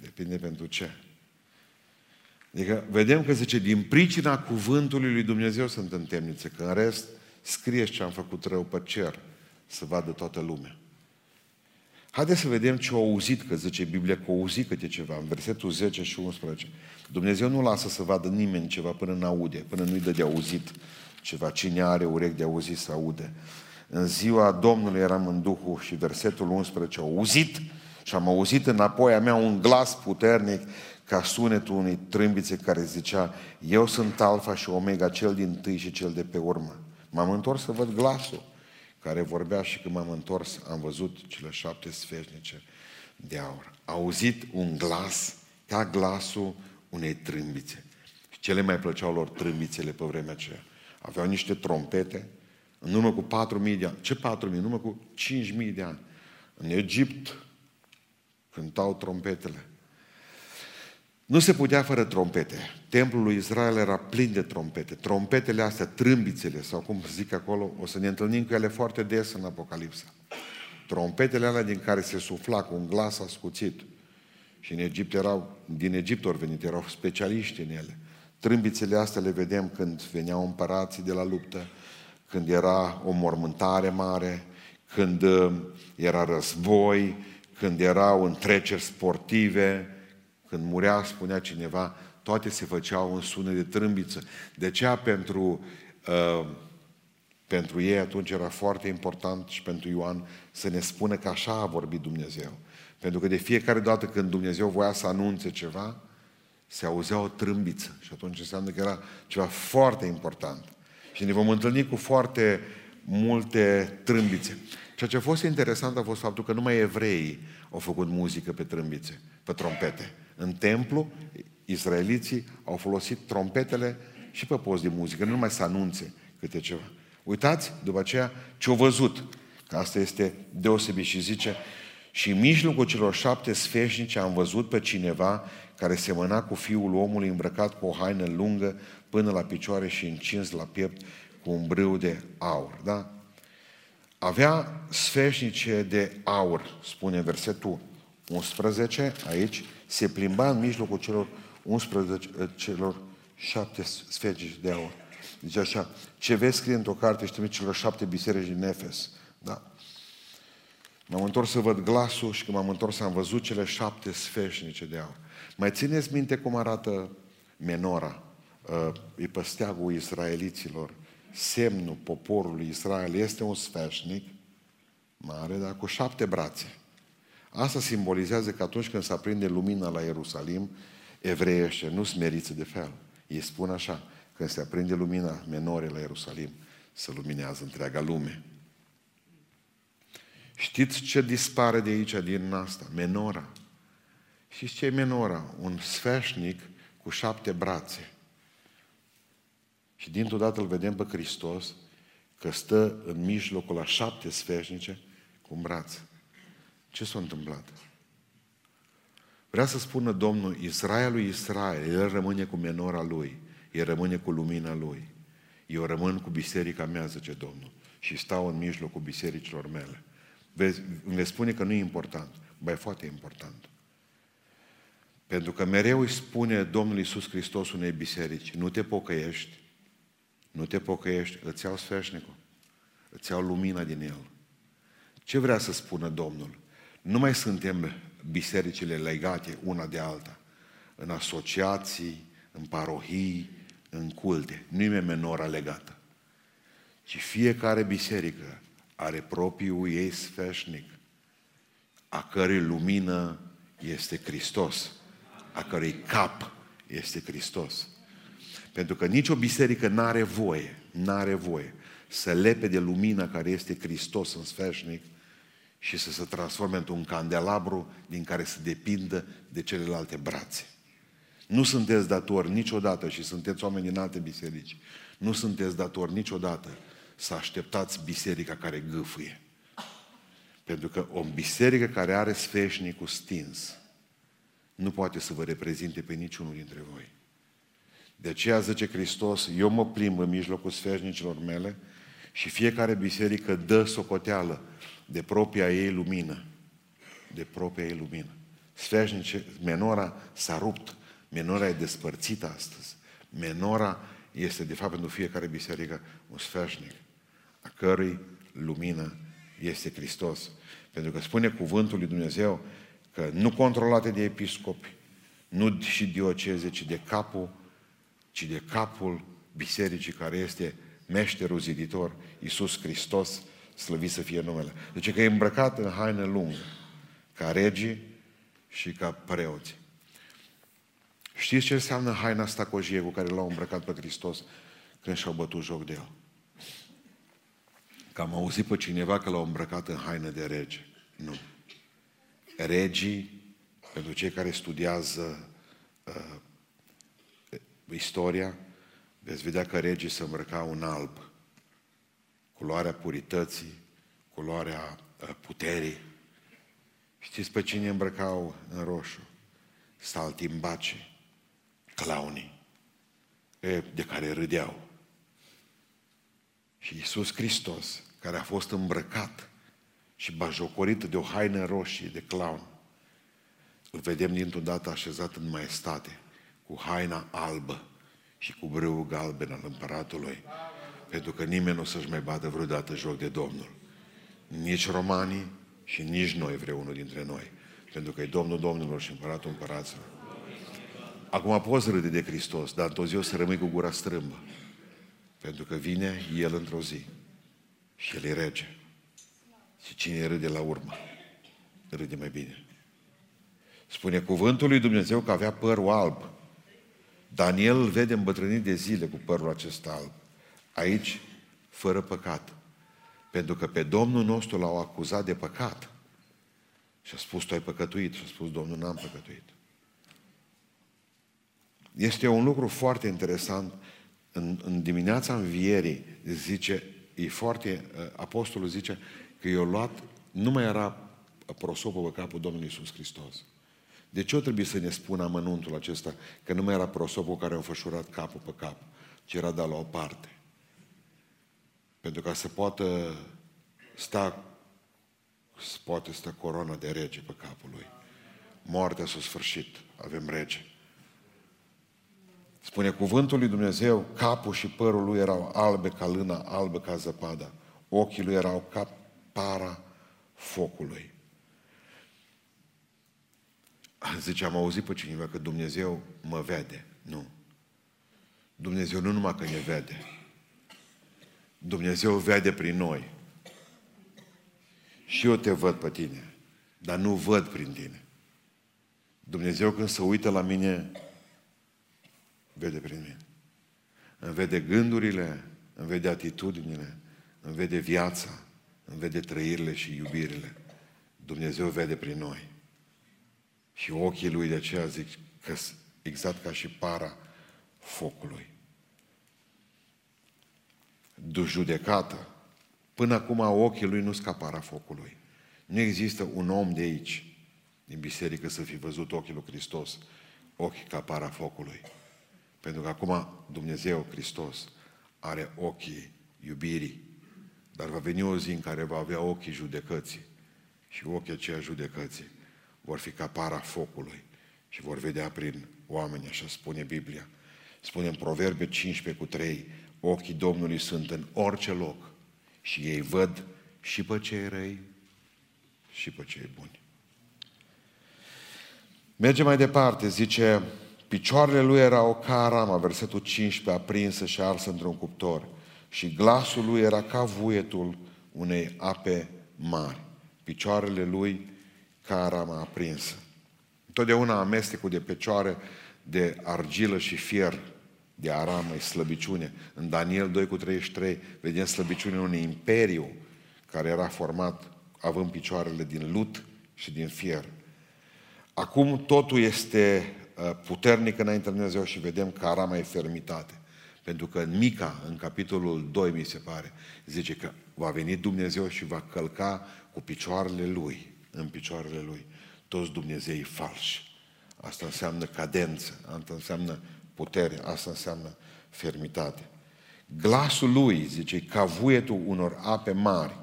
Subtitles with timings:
[0.00, 0.90] Depinde pentru ce.
[2.54, 7.06] Adică vedem că zice, din pricina cuvântului lui Dumnezeu sunt în temniță, că în rest
[7.42, 9.18] scrie ce am făcut rău pe cer,
[9.66, 10.76] să vadă toată lumea.
[12.10, 15.24] Haideți să vedem ce au auzit, că zice Biblia că au auzit câte ceva, în
[15.24, 16.66] versetul 10 și 11.
[17.12, 20.70] Dumnezeu nu lasă să vadă nimeni ceva până nu aude, până nu-i dă de auzit
[21.22, 21.50] ceva.
[21.50, 23.32] Cine are urechi de auzit să aude.
[23.88, 27.60] În ziua Domnului eram în Duhul și versetul 11 au auzit
[28.02, 30.60] și am auzit înapoi a mea un glas puternic
[31.04, 33.34] ca sunetul unei trâmbițe care zicea
[33.68, 36.76] Eu sunt Alfa și Omega, cel din tâi și cel de pe urmă.
[37.10, 38.42] M-am întors să văd glasul
[39.02, 42.62] care vorbea și când m-am întors am văzut cele șapte sfeșnice
[43.16, 43.72] de aur.
[43.84, 45.34] A auzit un glas
[45.66, 46.54] ca glasul
[46.88, 47.84] unei trâmbițe.
[48.30, 50.62] Și cele mai plăceau lor trâmbițele pe vremea aceea.
[50.98, 52.28] Aveau niște trompete,
[52.78, 53.26] în urmă cu
[53.72, 53.96] 4.000 de ani.
[54.00, 54.20] Ce 4.000?
[54.40, 55.98] În urmă cu 5.000 de ani.
[56.54, 57.36] În Egipt
[58.50, 59.66] cântau trompetele.
[61.24, 62.56] Nu se putea fără trompete.
[62.88, 64.94] Templul lui Israel era plin de trompete.
[64.94, 69.32] Trompetele astea, trâmbițele, sau cum zic acolo, o să ne întâlnim cu ele foarte des
[69.32, 70.04] în Apocalipsa.
[70.86, 73.80] Trompetele alea din care se sufla cu un glas ascuțit.
[74.60, 77.98] Și în Egipt erau, din Egipt ori venit, erau specialiști în ele.
[78.38, 81.66] Trâmbițele astea le vedem când veneau împărații de la luptă,
[82.26, 84.44] când era o mormântare mare,
[84.94, 85.52] când uh,
[85.94, 87.16] era război,
[87.58, 89.96] când erau întreceri sportive,
[90.48, 94.22] când murea, spunea cineva, toate se făceau în sunet de trâmbiță.
[94.54, 95.64] De aceea pentru,
[96.06, 96.46] uh,
[97.46, 101.66] pentru ei atunci era foarte important și pentru Ioan să ne spună că așa a
[101.66, 102.58] vorbit Dumnezeu.
[102.98, 105.96] Pentru că de fiecare dată când Dumnezeu voia să anunțe ceva,
[106.66, 110.64] se auzea o trâmbiță și atunci înseamnă că era ceva foarte important.
[111.12, 112.60] Și ne vom întâlni cu foarte
[113.04, 114.58] multe trâmbițe.
[114.96, 117.38] Ceea ce a fost interesant a fost faptul că numai evreii
[117.70, 120.14] au făcut muzică pe trâmbițe, pe trompete.
[120.36, 121.10] În templu,
[121.64, 123.96] israeliții au folosit trompetele
[124.30, 126.90] și pe post de muzică, nu numai să anunțe câte ceva.
[127.22, 129.24] Uitați, după aceea, ce au văzut.
[129.68, 131.54] Că asta este deosebit și zice,
[132.10, 135.44] și în mijlocul celor șapte sfeșnici am văzut pe cineva
[135.76, 140.50] care semăna cu fiul omului îmbrăcat cu o haină lungă până la picioare și încins
[140.50, 141.02] la piept
[141.44, 142.80] cu un brâu de aur.
[142.84, 143.10] Da?
[144.18, 147.78] Avea sfeșnice de aur, spune versetul
[148.28, 151.26] 11, aici, se plimba în mijlocul celor
[151.62, 152.96] 11, celor
[153.34, 154.92] șapte sfeșnice de aur.
[155.40, 159.10] Deci așa, ce vezi scrie într-o carte și trimite celor șapte biserici din Efes.
[159.38, 159.62] Da?
[161.08, 164.98] M-am întors să văd glasul și când m-am întors am văzut cele șapte sfeșnice de
[164.98, 165.16] aur.
[165.56, 167.16] Mai țineți minte cum arată
[167.56, 168.22] menora?
[168.62, 170.94] Uh, e pe steagul israeliților.
[171.32, 174.28] Semnul poporului Israel este un sfeșnic
[175.16, 176.74] mare, dar cu șapte brațe.
[177.50, 180.70] Asta simbolizează că atunci când se aprinde lumina la Ierusalim,
[181.20, 182.90] evreii ăștia nu smeriți de fel.
[183.26, 186.50] Ei spun așa, când se aprinde lumina menore la Ierusalim,
[186.92, 188.42] se luminează întreaga lume.
[190.58, 192.86] Știți ce dispare de aici, din asta?
[192.94, 193.48] Menora.
[194.48, 195.54] Știți ce e menora?
[195.60, 196.60] Un sfeșnic
[197.02, 198.12] cu șapte brațe.
[199.96, 201.74] Și dintr-o dată îl vedem pe Hristos
[202.38, 204.98] că stă în mijlocul la șapte sfeșnice
[205.42, 206.00] cu un braț.
[206.90, 207.68] Ce s-a întâmplat?
[209.50, 213.38] Vrea să spună Domnul, Israelul Israel, el rămâne cu menora lui,
[213.72, 215.08] el rămâne cu lumina lui.
[215.66, 220.02] Eu rămân cu biserica mea, zice Domnul, și stau în mijlocul bisericilor mele.
[220.58, 222.34] Vezi, veți spune că nu e important.
[222.58, 223.68] Ba, e foarte important.
[225.26, 229.58] Pentru că mereu îi spune Domnul Iisus Hristos unei biserici, nu te pocăiești,
[230.50, 232.34] nu te pocăiești, îți iau sfeșnicul,
[233.08, 234.18] îți iau lumina din el.
[235.24, 236.58] Ce vrea să spună Domnul?
[237.02, 237.92] Nu mai suntem
[238.30, 240.38] bisericile legate una de alta,
[240.94, 243.50] în asociații, în parohii,
[243.90, 244.64] în culte.
[244.68, 245.96] Nu e menora legată.
[247.04, 248.62] Ci fiecare biserică
[249.00, 250.90] are propriul ei sfeșnic,
[252.08, 253.40] a cărei lumină
[253.80, 254.92] este Hristos,
[255.52, 256.52] a cărei cap
[256.86, 257.88] este Hristos.
[258.72, 261.74] Pentru că nicio biserică nu are voie, nu are voie
[262.08, 265.02] să lepe de lumina care este Hristos în sfeșnic
[265.78, 270.64] și să se transforme într-un candelabru din care să depindă de celelalte brațe.
[271.46, 274.76] Nu sunteți datori niciodată și sunteți oameni din alte biserici.
[275.18, 276.68] Nu sunteți datori niciodată
[277.20, 279.40] să așteptați biserica care gâfâie.
[280.64, 283.76] Pentru că o biserică care are sfeșnicul stins
[284.74, 287.08] nu poate să vă reprezinte pe niciunul dintre voi.
[288.16, 291.76] De aceea zice Hristos, eu mă plimb în mijlocul sfeșnicilor mele
[292.32, 294.62] și fiecare biserică dă socoteală
[295.06, 296.44] de propria ei lumină.
[297.34, 298.30] De propria ei lumină.
[298.72, 300.96] Sfeșnice, menora s-a rupt,
[301.28, 302.96] menora e despărțită astăzi.
[303.30, 304.00] Menora
[304.32, 306.92] este, de fapt, pentru fiecare biserică un sfeșnic
[307.68, 308.18] a cărui
[308.52, 309.16] lumină
[309.60, 310.50] este Hristos.
[310.90, 312.60] Pentru că spune cuvântul lui Dumnezeu
[313.14, 314.94] că nu controlate de episcopi,
[315.48, 317.50] nu și dioceze, ci de capul,
[318.30, 319.24] ci de capul
[319.56, 320.74] bisericii care este
[321.06, 323.42] meșterul ziditor, Iisus Hristos,
[323.74, 324.72] slăvit să fie numele.
[324.92, 326.56] Deci că e îmbrăcat în haine lungă,
[327.32, 328.00] ca regii
[328.68, 329.78] și ca preoți.
[331.34, 334.42] Știți ce înseamnă haina asta cojie cu care l-au îmbrăcat pe Hristos
[335.00, 336.08] când și-au bătut joc de el?
[338.18, 340.86] Că am auzit pe cineva că l-au îmbrăcat în haine de rege.
[341.16, 341.36] Nu.
[342.56, 343.54] Regii,
[343.92, 345.48] pentru cei care studiază
[346.04, 348.58] uh, istoria,
[349.18, 351.18] veți vedea că regii se îmbrăcau în alb.
[352.52, 353.72] Culoarea purității,
[354.34, 355.98] culoarea uh, puterii.
[357.18, 359.20] Știți pe cine îmbrăcau în roșu?
[359.96, 361.08] Saltimbace,
[361.94, 362.62] claunii,
[363.94, 364.80] de care râdeau.
[366.78, 369.48] Și Iisus Hristos care a fost îmbrăcat
[370.16, 372.62] și bajocorit de o haină roșie, de clown.
[373.90, 376.18] Îl vedem dintr-o dată așezat în maestate,
[376.66, 377.82] cu haina albă
[378.38, 380.44] și cu brâul galben al împăratului.
[381.08, 383.70] Pentru că nimeni nu o să-și mai bată vreodată joc de Domnul.
[384.46, 385.46] Nici romanii
[385.84, 387.50] și nici noi vreunul dintre noi.
[387.92, 390.04] Pentru că e Domnul Domnilor și Împăratul Împăraților.
[391.30, 394.38] Acum poți râde de Hristos, dar într-o zi o să rămâi cu gura strâmbă.
[395.40, 397.04] Pentru că vine El într-o zi
[397.98, 398.76] și el e rege.
[399.84, 400.92] Și cine râde la urmă,
[401.90, 402.64] râde mai bine.
[403.86, 406.28] Spune cuvântul lui Dumnezeu că avea părul alb.
[407.28, 410.12] Daniel îl vede îmbătrânit de zile cu părul acesta alb.
[410.72, 411.20] Aici,
[411.68, 412.52] fără păcat.
[413.30, 415.90] Pentru că pe Domnul nostru l-au acuzat de păcat.
[417.02, 418.14] Și a spus, tu ai păcătuit.
[418.14, 419.42] Și a spus, Domnul, n-am păcătuit.
[421.96, 423.72] Este un lucru foarte interesant.
[424.32, 426.82] În, în dimineața învierii, zice,
[427.22, 428.98] e foarte, apostolul zice
[429.40, 431.10] că i-a luat, nu mai era
[431.58, 433.44] prosopul pe capul Domnului Iisus Hristos.
[434.10, 437.52] De ce o trebuie să ne spună amănuntul acesta că nu mai era prosopul care
[437.54, 438.82] a înfășurat capul pe cap,
[439.24, 440.38] ci era dat la o parte?
[442.00, 443.14] Pentru ca să poată
[443.96, 444.44] sta,
[445.58, 447.86] să poate sta corona de rege pe capul lui.
[448.62, 450.77] Moartea s-a sfârșit, avem rege.
[452.68, 457.52] Spune cuvântul lui Dumnezeu, capul și părul lui erau albe ca lâna, albe ca zăpada.
[457.88, 458.90] Ochii lui erau ca
[459.32, 459.82] para
[460.34, 461.14] focului.
[464.20, 466.86] Zice, am auzit pe cineva că Dumnezeu mă vede.
[467.02, 467.26] Nu.
[468.56, 469.96] Dumnezeu nu numai că ne vede.
[471.58, 473.10] Dumnezeu vede prin noi.
[475.06, 476.34] Și eu te văd pe tine,
[476.78, 478.04] dar nu văd prin tine.
[479.20, 480.90] Dumnezeu când se uită la mine,
[482.58, 483.16] vede prin mine.
[484.18, 485.44] Îmi vede gândurile,
[485.74, 486.96] îmi vede atitudinile,
[487.40, 488.42] îmi vede viața,
[488.84, 490.56] îmi vede trăirile și iubirile.
[491.24, 492.48] Dumnezeu vede prin noi.
[493.72, 495.06] Și ochii lui de aceea zic
[495.42, 495.54] că
[496.02, 497.16] exact ca și para
[497.78, 498.46] focului.
[501.14, 502.28] Du judecată.
[502.94, 505.16] Până acum ochii lui nu scapara focului.
[505.66, 507.36] Nu există un om de aici,
[507.84, 509.98] din biserică, să fi văzut ochii lui Hristos,
[510.56, 511.80] ochii ca para focului.
[512.68, 514.68] Pentru că acum Dumnezeu, Hristos,
[515.18, 516.10] are ochii
[516.46, 517.00] iubirii.
[517.72, 520.20] Dar va veni o zi în care va avea ochii judecății.
[520.88, 522.24] Și ochii aceia judecății
[522.80, 524.24] vor fi ca para focului
[524.68, 527.28] și vor vedea prin oameni, așa spune Biblia.
[527.80, 529.66] Spune în Proverbe 15 cu 3,
[530.00, 532.10] ochii Domnului sunt în orice loc
[532.60, 533.44] și ei văd
[533.80, 534.80] și pe cei răi
[535.90, 536.80] și pe cei buni.
[539.16, 540.62] Merge mai departe, zice,
[541.08, 545.48] picioarele lui erau ca arama, versetul 15, aprinsă și arsă într-un cuptor
[545.88, 547.98] și glasul lui era ca vuietul
[548.32, 550.00] unei ape mari.
[550.44, 551.50] Picioarele lui
[552.06, 553.14] ca arama aprinsă.
[553.86, 555.56] Întotdeauna amestecul de pecioare
[556.02, 557.58] de argilă și fier
[558.14, 559.52] de aramă e slăbiciune.
[559.74, 563.10] În Daniel 2 cu 33 vedem slăbiciunea unui imperiu
[563.70, 564.62] care era format
[565.00, 566.44] având picioarele din lut
[566.74, 567.44] și din fier.
[568.54, 570.27] Acum totul este uh,
[570.66, 573.54] puternic înaintea lui Dumnezeu și vedem că arama e fermitate.
[574.02, 576.72] Pentru că în Mica, în capitolul 2, mi se pare,
[577.06, 582.26] zice că va veni Dumnezeu și va călca cu picioarele Lui în picioarele lui
[582.68, 584.20] toți Dumnezeii falși.
[584.56, 586.78] Asta înseamnă cadență, asta înseamnă
[587.14, 588.36] putere, asta înseamnă
[588.68, 589.48] fermitate.
[590.20, 593.36] Glasul lui, zice, ca vuietul unor ape mari.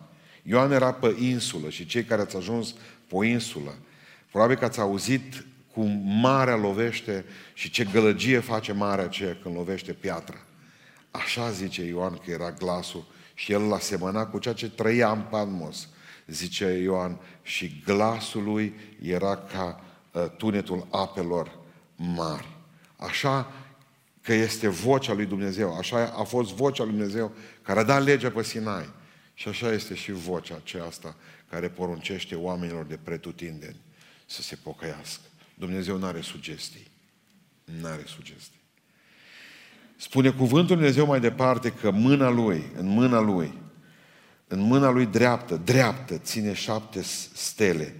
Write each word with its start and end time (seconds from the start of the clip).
Ioan 0.43 0.71
era 0.71 0.93
pe 0.93 1.15
insulă 1.19 1.69
și 1.69 1.85
cei 1.85 2.03
care 2.03 2.21
ați 2.21 2.35
ajuns 2.35 2.71
pe 3.07 3.15
o 3.15 3.23
insulă, 3.23 3.75
probabil 4.31 4.55
că 4.57 4.65
ați 4.65 4.79
auzit 4.79 5.45
cum 5.75 6.01
marea 6.21 6.55
lovește 6.55 7.25
și 7.53 7.69
ce 7.69 7.83
gălăgie 7.83 8.39
face 8.39 8.71
marea 8.71 9.03
aceea 9.03 9.37
când 9.41 9.55
lovește 9.55 9.93
piatra. 9.93 10.37
Așa 11.11 11.51
zice 11.51 11.83
Ioan 11.83 12.13
că 12.25 12.31
era 12.31 12.51
glasul 12.51 13.05
și 13.33 13.51
el 13.51 13.61
l-a 13.61 13.79
semănat 13.79 14.31
cu 14.31 14.39
ceea 14.39 14.53
ce 14.53 14.69
trăia 14.69 15.11
în 15.11 15.21
Patmos 15.21 15.87
zice 16.27 16.65
Ioan, 16.65 17.19
și 17.41 17.81
glasul 17.85 18.43
lui 18.43 18.73
era 19.01 19.37
ca 19.37 19.83
uh, 20.11 20.25
tunetul 20.37 20.87
apelor 20.91 21.59
mari. 21.95 22.47
Așa 22.95 23.51
că 24.21 24.33
este 24.33 24.67
vocea 24.67 25.13
lui 25.13 25.25
Dumnezeu, 25.25 25.77
așa 25.77 26.13
a 26.17 26.23
fost 26.23 26.53
vocea 26.53 26.83
lui 26.83 26.93
Dumnezeu 26.93 27.31
care 27.61 27.79
a 27.79 27.83
dat 27.83 28.03
legea 28.03 28.29
pe 28.29 28.43
Sinai. 28.43 28.89
Și 29.33 29.47
așa 29.47 29.71
este 29.71 29.95
și 29.95 30.11
vocea 30.11 30.55
aceasta 30.55 31.15
care 31.49 31.69
poruncește 31.69 32.35
oamenilor 32.35 32.85
de 32.85 32.99
pretutindeni 33.03 33.79
să 34.25 34.41
se 34.41 34.55
pocăiască. 34.55 35.23
Dumnezeu 35.55 35.97
nu 35.97 36.05
are 36.05 36.21
sugestii. 36.21 36.87
Nu 37.63 37.87
are 37.87 38.03
sugestii. 38.05 38.59
Spune 39.95 40.31
cuvântul 40.31 40.75
Dumnezeu 40.75 41.05
mai 41.05 41.19
departe 41.19 41.71
că 41.71 41.91
mâna 41.91 42.29
Lui, 42.29 42.71
în 42.75 42.87
mâna 42.87 43.19
Lui, 43.19 43.53
în 44.47 44.59
mâna 44.59 44.89
lui 44.89 45.05
dreaptă, 45.05 45.55
dreaptă, 45.55 46.17
ține 46.17 46.53
șapte 46.53 47.01
stele. 47.33 47.95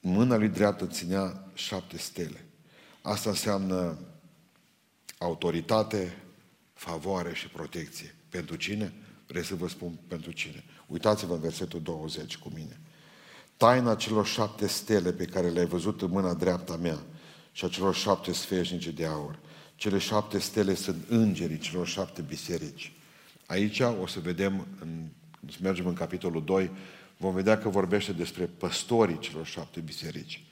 În 0.00 0.10
mâna 0.10 0.36
lui 0.36 0.48
dreaptă 0.48 0.86
ținea 0.86 1.50
șapte 1.54 1.98
stele. 1.98 2.44
Asta 3.02 3.30
înseamnă 3.30 3.98
autoritate, 5.18 6.16
favoare 6.72 7.34
și 7.34 7.48
protecție. 7.48 8.14
Pentru 8.28 8.56
cine? 8.56 8.92
Vreau 9.26 9.44
să 9.44 9.54
vă 9.54 9.68
spun 9.68 9.98
pentru 10.08 10.32
cine. 10.32 10.64
Uitați-vă 10.86 11.34
în 11.34 11.40
versetul 11.40 11.82
20 11.82 12.36
cu 12.36 12.50
mine. 12.54 12.80
Taina 13.64 13.94
celor 13.94 14.26
șapte 14.26 14.66
stele 14.66 15.12
pe 15.12 15.24
care 15.24 15.48
le-ai 15.48 15.66
văzut 15.66 16.02
în 16.02 16.10
mâna 16.10 16.34
dreapta 16.34 16.76
mea 16.76 16.98
și 17.52 17.64
a 17.64 17.68
celor 17.68 17.94
șapte 17.94 18.32
sfeșnice 18.32 18.90
de 18.90 19.06
aur. 19.06 19.38
Cele 19.76 19.98
șapte 19.98 20.38
stele 20.38 20.74
sunt 20.74 21.04
îngerii 21.08 21.58
celor 21.58 21.86
șapte 21.86 22.22
biserici. 22.22 22.92
Aici 23.46 23.80
o 23.80 24.06
să 24.06 24.20
vedem 24.20 24.66
în 24.80 25.08
să 25.50 25.58
mergem 25.62 25.86
în 25.86 25.94
capitolul 25.94 26.44
2, 26.44 26.70
vom 27.16 27.34
vedea 27.34 27.58
că 27.58 27.68
vorbește 27.68 28.12
despre 28.12 28.44
păstorii 28.44 29.18
celor 29.18 29.46
șapte 29.46 29.80
biserici. 29.80 30.44